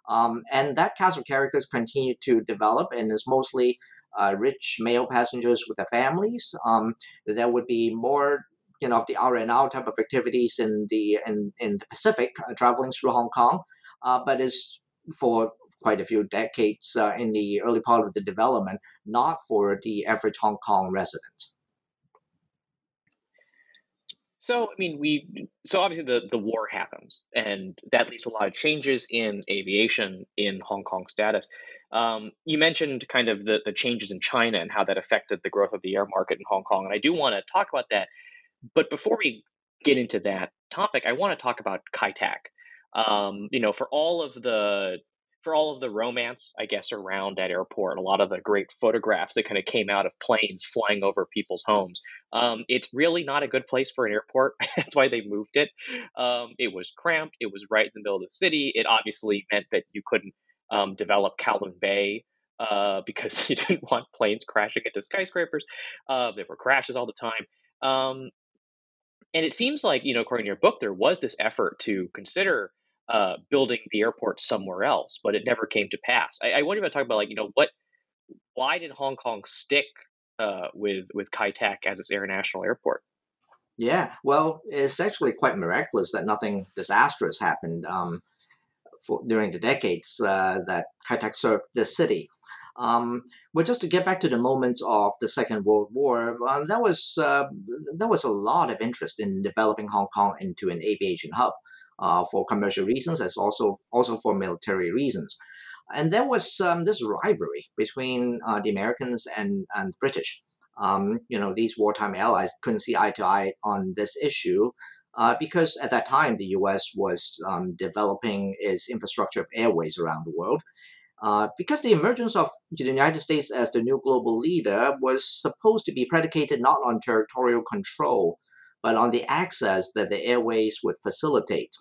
Um, 0.09 0.43
and 0.51 0.75
that 0.75 0.97
cast 0.97 1.17
of 1.17 1.25
characters 1.25 1.65
continued 1.65 2.17
to 2.23 2.41
develop, 2.41 2.89
and 2.95 3.11
is 3.11 3.25
mostly 3.27 3.79
uh, 4.17 4.35
rich 4.37 4.77
male 4.79 5.07
passengers 5.07 5.65
with 5.67 5.77
their 5.77 5.87
families. 5.91 6.53
Um, 6.67 6.95
there 7.25 7.49
would 7.49 7.65
be 7.65 7.93
more 7.93 8.41
you 8.81 8.89
know 8.89 8.97
of 8.97 9.07
the 9.07 9.15
R 9.15 9.35
and 9.35 9.51
R 9.51 9.69
type 9.69 9.87
of 9.87 9.95
activities 9.99 10.59
in 10.59 10.87
the 10.89 11.19
in, 11.25 11.53
in 11.59 11.77
the 11.77 11.85
Pacific, 11.89 12.31
uh, 12.47 12.53
traveling 12.55 12.91
through 12.91 13.11
Hong 13.11 13.29
Kong, 13.29 13.61
uh, 14.03 14.19
but 14.25 14.41
is 14.41 14.79
for 15.19 15.51
quite 15.81 16.01
a 16.01 16.05
few 16.05 16.23
decades 16.23 16.95
uh, 16.95 17.13
in 17.17 17.31
the 17.31 17.61
early 17.61 17.81
part 17.81 18.05
of 18.05 18.13
the 18.13 18.21
development, 18.21 18.79
not 19.05 19.37
for 19.47 19.79
the 19.81 20.05
average 20.05 20.37
Hong 20.41 20.57
Kong 20.57 20.91
resident. 20.91 21.45
So, 24.37 24.65
I 24.65 24.75
mean, 24.79 24.97
we 24.99 25.47
so 25.65 25.81
obviously 25.81 26.05
the 26.05 26.21
the 26.31 26.37
war 26.37 26.67
happens, 26.71 27.21
and 27.35 27.77
that 27.91 28.09
leads 28.09 28.23
to 28.23 28.29
a 28.29 28.31
lot 28.31 28.47
of 28.47 28.53
changes 28.53 29.05
in 29.09 29.43
aviation 29.49 30.25
in 30.35 30.59
Hong 30.65 30.83
Kong 30.83 31.05
status. 31.07 31.47
Um, 31.91 32.31
you 32.45 32.57
mentioned 32.57 33.05
kind 33.07 33.29
of 33.29 33.45
the 33.45 33.59
the 33.65 33.71
changes 33.73 34.09
in 34.09 34.19
China 34.19 34.59
and 34.59 34.71
how 34.71 34.83
that 34.85 34.97
affected 34.97 35.41
the 35.43 35.51
growth 35.51 35.73
of 35.73 35.81
the 35.83 35.95
air 35.95 36.07
market 36.07 36.39
in 36.39 36.45
Hong 36.47 36.63
Kong, 36.63 36.85
and 36.85 36.93
I 36.93 36.97
do 36.97 37.13
want 37.13 37.35
to 37.35 37.43
talk 37.51 37.67
about 37.71 37.85
that. 37.91 38.07
But 38.73 38.89
before 38.89 39.17
we 39.17 39.43
get 39.83 39.97
into 39.97 40.19
that 40.21 40.51
topic, 40.71 41.03
I 41.05 41.13
want 41.13 41.37
to 41.37 41.41
talk 41.41 41.59
about 41.59 41.81
Kai 41.93 42.11
Tak 42.11 42.49
um, 42.93 43.47
you 43.51 43.59
know, 43.59 43.71
for 43.71 43.87
all 43.91 44.21
of 44.21 44.33
the 44.33 44.97
for 45.43 45.55
all 45.55 45.73
of 45.73 45.81
the 45.81 45.89
romance, 45.89 46.53
I 46.59 46.65
guess, 46.65 46.91
around 46.91 47.37
that 47.37 47.51
airport, 47.51 47.97
a 47.97 48.01
lot 48.01 48.21
of 48.21 48.29
the 48.29 48.39
great 48.39 48.67
photographs 48.79 49.33
that 49.35 49.45
kind 49.45 49.57
of 49.57 49.65
came 49.65 49.89
out 49.89 50.05
of 50.05 50.11
planes 50.21 50.63
flying 50.63 51.03
over 51.03 51.27
people's 51.33 51.63
homes. 51.65 52.01
Um, 52.33 52.63
it's 52.67 52.93
really 52.93 53.23
not 53.23 53.43
a 53.43 53.47
good 53.47 53.67
place 53.67 53.91
for 53.91 54.05
an 54.05 54.13
airport. 54.13 54.53
That's 54.77 54.95
why 54.95 55.07
they 55.07 55.21
moved 55.25 55.55
it. 55.55 55.69
Um, 56.17 56.49
it 56.57 56.73
was 56.73 56.91
cramped. 56.95 57.35
It 57.39 57.51
was 57.51 57.65
right 57.69 57.85
in 57.85 57.91
the 57.95 58.01
middle 58.01 58.17
of 58.17 58.23
the 58.23 58.29
city. 58.29 58.71
It 58.75 58.85
obviously 58.85 59.45
meant 59.51 59.65
that 59.71 59.83
you 59.91 60.01
couldn't 60.05 60.33
um, 60.71 60.95
develop 60.95 61.33
Kowloon 61.39 61.79
Bay 61.79 62.23
uh, 62.59 63.01
because 63.05 63.49
you 63.49 63.55
didn't 63.55 63.89
want 63.91 64.05
planes 64.15 64.45
crashing 64.47 64.83
into 64.85 65.01
skyscrapers. 65.01 65.65
Uh, 66.07 66.31
there 66.35 66.45
were 66.47 66.55
crashes 66.55 66.95
all 66.95 67.05
the 67.07 67.13
time. 67.13 67.45
Um, 67.81 68.29
and 69.33 69.45
it 69.45 69.53
seems 69.53 69.83
like, 69.83 70.03
you 70.03 70.13
know, 70.13 70.21
according 70.21 70.43
to 70.43 70.49
your 70.49 70.55
book, 70.57 70.79
there 70.79 70.93
was 70.93 71.19
this 71.19 71.35
effort 71.39 71.79
to 71.79 72.09
consider 72.13 72.71
uh, 73.09 73.35
building 73.49 73.79
the 73.91 74.01
airport 74.01 74.41
somewhere 74.41 74.83
else, 74.83 75.19
but 75.23 75.35
it 75.35 75.43
never 75.45 75.65
came 75.65 75.87
to 75.91 75.97
pass. 76.05 76.39
I, 76.43 76.51
I 76.51 76.61
want 76.61 76.81
to 76.81 76.89
talk 76.89 77.03
about 77.05 77.15
like 77.15 77.29
you 77.29 77.35
know 77.35 77.49
what, 77.53 77.69
why 78.53 78.77
did 78.77 78.91
Hong 78.91 79.15
Kong 79.15 79.43
stick 79.45 79.85
uh, 80.39 80.67
with 80.73 81.05
with 81.13 81.31
Kai 81.31 81.51
Tak 81.51 81.79
as 81.85 81.99
its 81.99 82.11
international 82.11 82.63
airport? 82.63 83.03
Yeah, 83.77 84.13
well, 84.23 84.61
it's 84.67 84.99
actually 84.99 85.31
quite 85.37 85.57
miraculous 85.57 86.11
that 86.11 86.25
nothing 86.25 86.67
disastrous 86.75 87.39
happened 87.39 87.85
um, 87.85 88.21
for, 89.05 89.21
during 89.25 89.51
the 89.51 89.59
decades 89.59 90.21
uh, 90.23 90.59
that 90.67 90.85
Kai 91.07 91.17
Tak 91.17 91.33
served 91.35 91.63
this 91.73 91.95
city. 91.95 92.29
Um, 92.77 93.23
but 93.53 93.65
just 93.65 93.81
to 93.81 93.87
get 93.87 94.05
back 94.05 94.19
to 94.21 94.29
the 94.29 94.37
moments 94.37 94.81
of 94.87 95.13
the 95.19 95.27
Second 95.27 95.65
World 95.65 95.89
War, 95.91 96.37
um, 96.47 96.67
that 96.67 96.79
was 96.79 97.17
uh, 97.21 97.45
there 97.95 98.07
was 98.07 98.23
a 98.23 98.29
lot 98.29 98.69
of 98.69 98.77
interest 98.79 99.19
in 99.19 99.41
developing 99.41 99.87
Hong 99.89 100.07
Kong 100.13 100.35
into 100.39 100.69
an 100.69 100.81
aviation 100.81 101.31
hub 101.33 101.53
uh, 102.01 102.25
for 102.31 102.45
commercial 102.45 102.85
reasons 102.85 103.21
as 103.21 103.37
also 103.37 103.79
also 103.91 104.17
for 104.17 104.35
military 104.35 104.91
reasons. 104.91 105.37
And 105.93 106.11
there 106.11 106.27
was 106.27 106.59
um, 106.61 106.85
this 106.85 107.03
rivalry 107.03 107.65
between 107.77 108.39
uh, 108.45 108.61
the 108.61 108.69
Americans 108.69 109.27
and, 109.37 109.65
and 109.75 109.93
British. 109.99 110.43
Um, 110.81 111.13
you 111.27 111.37
know, 111.37 111.53
these 111.53 111.77
wartime 111.77 112.15
allies 112.15 112.53
couldn't 112.63 112.79
see 112.79 112.95
eye 112.95 113.11
to 113.11 113.25
eye 113.25 113.53
on 113.63 113.93
this 113.95 114.15
issue 114.23 114.71
uh, 115.15 115.35
because 115.39 115.77
at 115.83 115.91
that 115.91 116.05
time 116.07 116.37
the 116.37 116.45
U.S. 116.57 116.91
was 116.95 117.43
um, 117.47 117.75
developing 117.75 118.55
its 118.59 118.89
infrastructure 118.89 119.41
of 119.41 119.47
airways 119.53 119.97
around 119.97 120.25
the 120.25 120.33
world. 120.35 120.63
Uh, 121.21 121.49
because 121.55 121.81
the 121.81 121.91
emergence 121.91 122.35
of 122.35 122.49
the 122.71 122.83
United 122.83 123.19
States 123.19 123.51
as 123.51 123.71
the 123.71 123.83
new 123.83 124.01
global 124.03 124.37
leader 124.37 124.93
was 125.01 125.23
supposed 125.29 125.85
to 125.85 125.91
be 125.91 126.07
predicated 126.09 126.59
not 126.59 126.77
on 126.83 126.99
territorial 126.99 127.61
control, 127.61 128.39
but 128.81 128.95
on 128.95 129.11
the 129.11 129.23
access 129.25 129.91
that 129.93 130.09
the 130.09 130.25
airways 130.25 130.79
would 130.83 130.95
facilitate. 131.03 131.75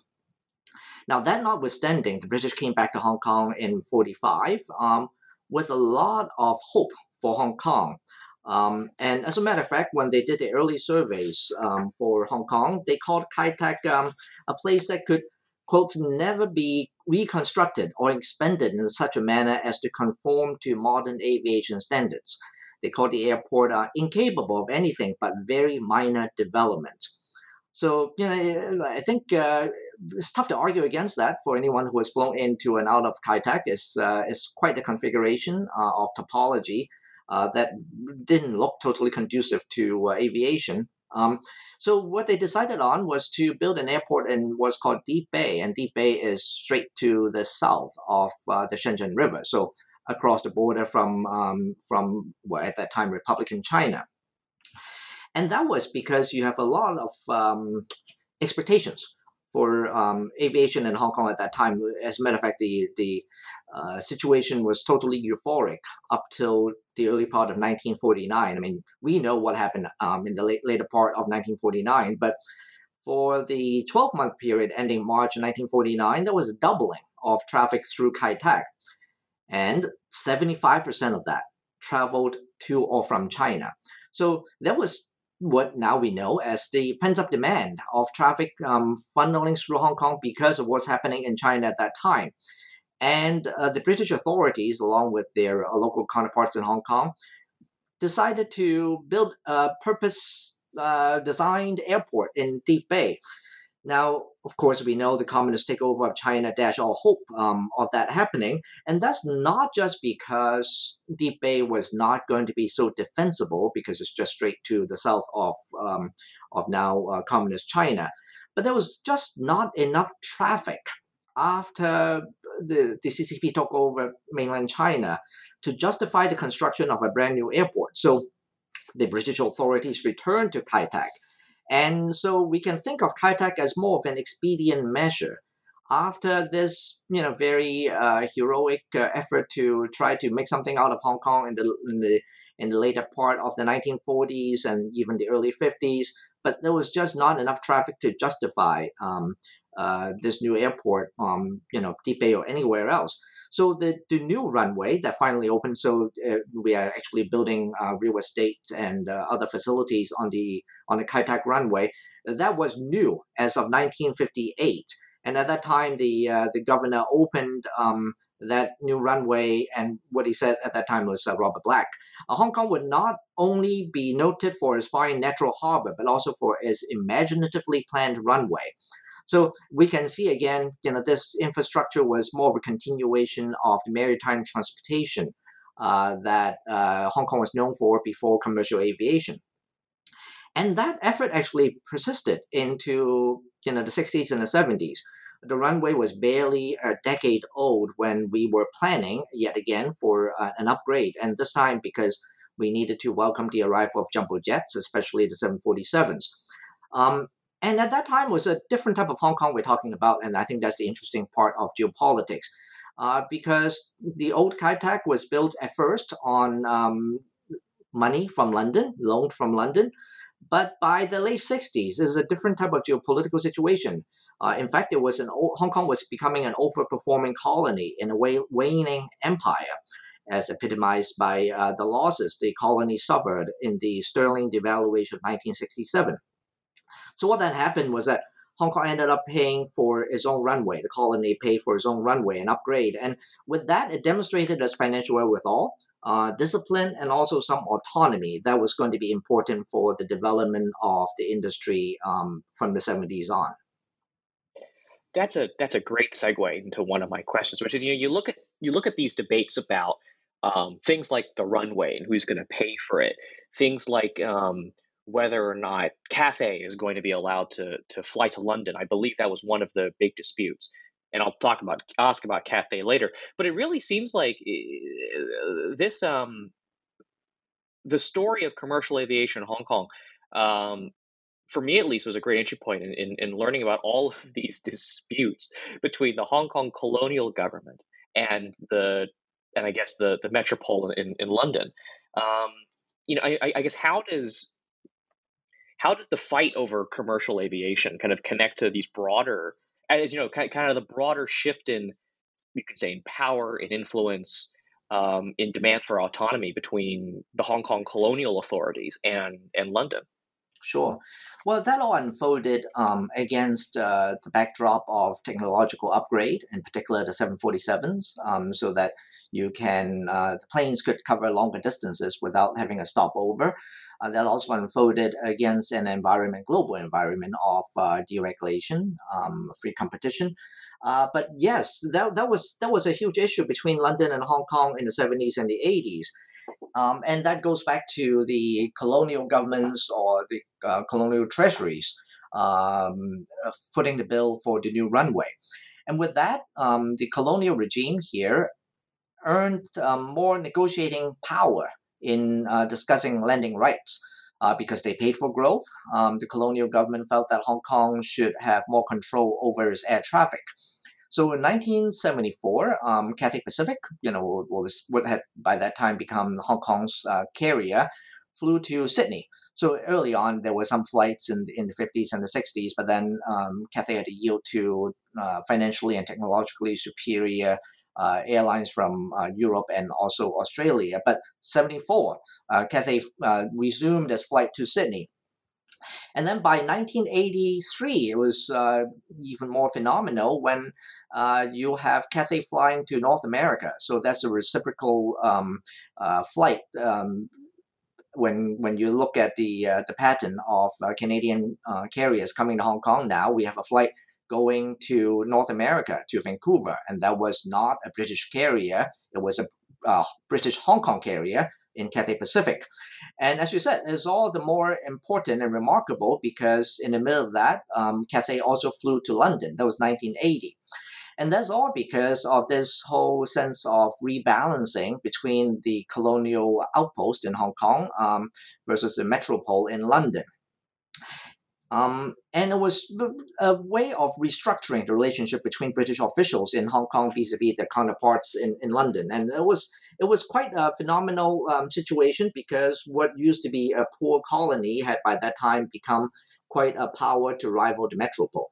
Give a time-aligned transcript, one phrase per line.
[1.11, 5.09] Now, that notwithstanding, the British came back to Hong Kong in 45 um,
[5.49, 7.97] with a lot of hope for Hong Kong.
[8.45, 12.25] Um, and as a matter of fact, when they did the early surveys um, for
[12.29, 14.13] Hong Kong, they called Kai Tak um,
[14.47, 15.23] a place that could,
[15.67, 21.19] quote, never be reconstructed or expanded in such a manner as to conform to modern
[21.21, 22.39] aviation standards.
[22.81, 27.05] They called the airport uh, incapable of anything but very minor development.
[27.73, 29.69] So, you know, I think uh,
[30.09, 33.15] it's tough to argue against that for anyone who has flown into and out of
[33.23, 33.63] Tak.
[33.65, 36.87] It's, uh, it's quite a configuration uh, of topology
[37.29, 37.73] uh, that
[38.25, 40.89] didn't look totally conducive to uh, aviation.
[41.13, 41.39] Um,
[41.77, 45.59] so what they decided on was to build an airport in what's called Deep Bay,
[45.59, 49.73] and Deep Bay is straight to the south of uh, the Shenzhen River, so
[50.07, 54.05] across the border from um, from well, at that time Republican China.
[55.35, 57.87] And that was because you have a lot of um,
[58.41, 59.15] expectations
[59.51, 61.81] for um, aviation in Hong Kong at that time.
[62.03, 63.23] As a matter of fact, the the
[63.73, 65.79] uh, situation was totally euphoric
[66.11, 68.57] up till the early part of 1949.
[68.57, 72.35] I mean, we know what happened um, in the late, later part of 1949, but
[73.03, 78.11] for the 12 month period ending March 1949, there was a doubling of traffic through
[78.11, 78.65] Kai Tak,
[79.49, 81.43] and 75% of that
[81.81, 82.35] traveled
[82.67, 83.73] to or from China.
[84.11, 85.10] So there was
[85.41, 89.95] what now we know as the pent up demand of traffic um, funneling through Hong
[89.95, 92.29] Kong because of what's happening in China at that time.
[93.01, 97.13] And uh, the British authorities, along with their uh, local counterparts in Hong Kong,
[97.99, 103.17] decided to build a purpose uh, designed airport in Deep Bay.
[103.83, 107.89] Now, of course, we know the communist takeover of China dash all hope um, of
[107.93, 112.91] that happening, and that's not just because Deep Bay was not going to be so
[112.95, 116.11] defensible because it's just straight to the south of um,
[116.51, 118.11] of now uh, communist China,
[118.55, 120.81] but there was just not enough traffic
[121.35, 122.21] after
[122.63, 125.19] the, the CCP took over mainland China
[125.63, 127.97] to justify the construction of a brand new airport.
[127.97, 128.25] So
[128.95, 131.09] the British authorities returned to Kai Tak
[131.69, 135.39] and so we can think of Kai Tak as more of an expedient measure.
[135.89, 140.91] After this, you know, very uh, heroic uh, effort to try to make something out
[140.91, 142.21] of Hong Kong in the in the
[142.59, 146.07] in the later part of the 1940s and even the early 50s,
[146.43, 149.35] but there was just not enough traffic to justify um,
[149.77, 153.19] uh, this new airport, um, you know, Bay or anywhere else.
[153.51, 157.97] So the, the new runway that finally opened, so uh, we are actually building uh,
[157.99, 161.91] real estate and uh, other facilities on the on the Kai Tak runway.
[162.23, 164.85] That was new as of 1958,
[165.25, 167.65] and at that time the uh, the governor opened.
[167.77, 171.85] Um, that new runway and what he said at that time was uh, Robert Black.
[172.27, 176.33] Uh, Hong Kong would not only be noted for its fine natural harbor, but also
[176.39, 178.73] for its imaginatively planned runway.
[179.31, 183.79] So we can see again, you know, this infrastructure was more of a continuation of
[183.85, 185.29] the maritime transportation
[185.79, 189.37] uh, that uh, Hong Kong was known for before commercial aviation.
[190.53, 194.99] And that effort actually persisted into you know the 60s and the 70s.
[195.43, 200.51] The runway was barely a decade old when we were planning yet again for uh,
[200.57, 202.21] an upgrade, and this time because
[202.57, 206.25] we needed to welcome the arrival of jumbo jets, especially the 747s.
[206.93, 207.27] Um,
[207.61, 210.35] and at that time was a different type of Hong Kong we're talking about, and
[210.35, 212.47] I think that's the interesting part of geopolitics.
[212.97, 217.19] Uh, because the old Kai Tak was built at first on um,
[217.93, 219.89] money from London, loaned from London,
[220.49, 224.05] but by the late 60s, is a different type of geopolitical situation.
[224.39, 228.17] Uh, in fact, it was an Hong Kong was becoming an overperforming colony in a
[228.17, 229.77] waning empire,
[230.29, 236.17] as epitomized by uh, the losses the colony suffered in the sterling devaluation of 1967.
[237.15, 238.23] So what then happened was that
[238.57, 240.81] Hong Kong ended up paying for its own runway.
[240.81, 242.95] The colony paid for its own runway and upgrade.
[243.01, 248.59] And with that, it demonstrated its financial wherewithal, uh, discipline, and also some autonomy that
[248.59, 253.29] was going to be important for the development of the industry um, from the 70s
[253.31, 253.53] on.
[255.13, 257.99] That's a that's a great segue into one of my questions, which is you know
[257.99, 259.95] you look at you look at these debates about
[260.41, 263.15] um, things like the runway and who's going to pay for it,
[263.57, 264.71] things like um,
[265.11, 268.75] whether or not Cathay is going to be allowed to to fly to London.
[268.77, 270.69] I believe that was one of the big disputes,
[271.13, 273.11] and I'll talk about ask about Cathay later.
[273.37, 276.51] But it really seems like uh, this um
[277.85, 279.87] the story of commercial aviation in Hong Kong.
[280.33, 280.91] Um,
[281.47, 284.07] for me at least was a great entry point in, in, in learning about all
[284.07, 287.81] of these disputes between the Hong Kong colonial government
[288.15, 289.07] and the
[289.55, 291.71] and I guess the the metropole in in London.
[292.15, 292.51] Um,
[293.07, 294.53] you know, I, I guess how does
[295.81, 299.55] how does the fight over commercial aviation kind of connect to these broader,
[299.89, 301.93] as you know, kind of the broader shift in
[302.53, 304.51] you could say in power and influence
[304.91, 310.01] um, in demand for autonomy between the Hong Kong colonial authorities and and London.
[310.63, 310.99] Sure.
[311.43, 317.13] Well, that all unfolded um, against uh, the backdrop of technological upgrade, in particular the
[317.13, 318.93] 747s, um, so that
[319.31, 323.55] you can uh, the planes could cover longer distances without having a stopover.
[324.01, 330.35] Uh, that also unfolded against an environment, global environment of uh, deregulation, um, free competition.
[330.83, 334.45] Uh, but yes, that, that was that was a huge issue between London and Hong
[334.49, 336.07] Kong in the 70s and the 80s.
[336.75, 341.93] Um, and that goes back to the colonial governments or the uh, colonial treasuries
[342.33, 343.27] um,
[343.73, 345.27] footing the bill for the new runway.
[345.87, 348.49] And with that, um, the colonial regime here
[349.25, 351.69] earned um, more negotiating power
[352.01, 353.99] in uh, discussing landing rights.
[354.43, 355.61] Uh, because they paid for growth,
[355.93, 360.01] um, the colonial government felt that Hong Kong should have more control over its air
[360.03, 360.41] traffic.
[361.11, 365.97] So in 1974, um, Cathay Pacific, you know, what was what had by that time
[365.97, 367.89] become Hong Kong's uh, carrier,
[368.39, 369.27] flew to Sydney.
[369.53, 372.87] So early on, there were some flights in in the 50s and the 60s, but
[372.87, 377.57] then um, Cathay had to yield to uh, financially and technologically superior
[377.97, 381.01] uh, airlines from uh, Europe and also Australia.
[381.05, 382.19] But 74,
[382.53, 385.09] uh, Cathay uh, resumed its flight to Sydney.
[386.15, 388.85] And then by 1983, it was uh,
[389.21, 390.71] even more phenomenal when
[391.13, 393.71] uh, you have Cathay flying to North America.
[393.79, 395.59] So that's a reciprocal um,
[395.97, 396.61] uh, flight.
[396.81, 397.29] Um,
[398.13, 402.57] when when you look at the uh, the pattern of uh, Canadian uh, carriers coming
[402.57, 403.91] to Hong Kong now, we have a flight
[404.29, 409.39] going to North America to Vancouver, and that was not a British carrier; it was
[409.39, 412.63] a British Hong Kong carrier in Cathay Pacific.
[413.19, 417.25] And as you said, it's all the more important and remarkable because in the middle
[417.25, 419.55] of that, um, Cathay also flew to London.
[419.57, 420.57] That was 1980.
[421.17, 427.33] And that's all because of this whole sense of rebalancing between the colonial outpost in
[427.33, 428.29] Hong Kong um,
[428.65, 430.23] versus the metropole in London.
[431.71, 432.93] Um, and it was
[433.39, 438.35] a way of restructuring the relationship between British officials in Hong Kong vis-a-vis their counterparts
[438.35, 439.07] in, in London.
[439.09, 443.73] And it was it was quite a phenomenal um, situation because what used to be
[443.77, 446.09] a poor colony had by that time become
[446.49, 448.51] quite a power to rival the metropole.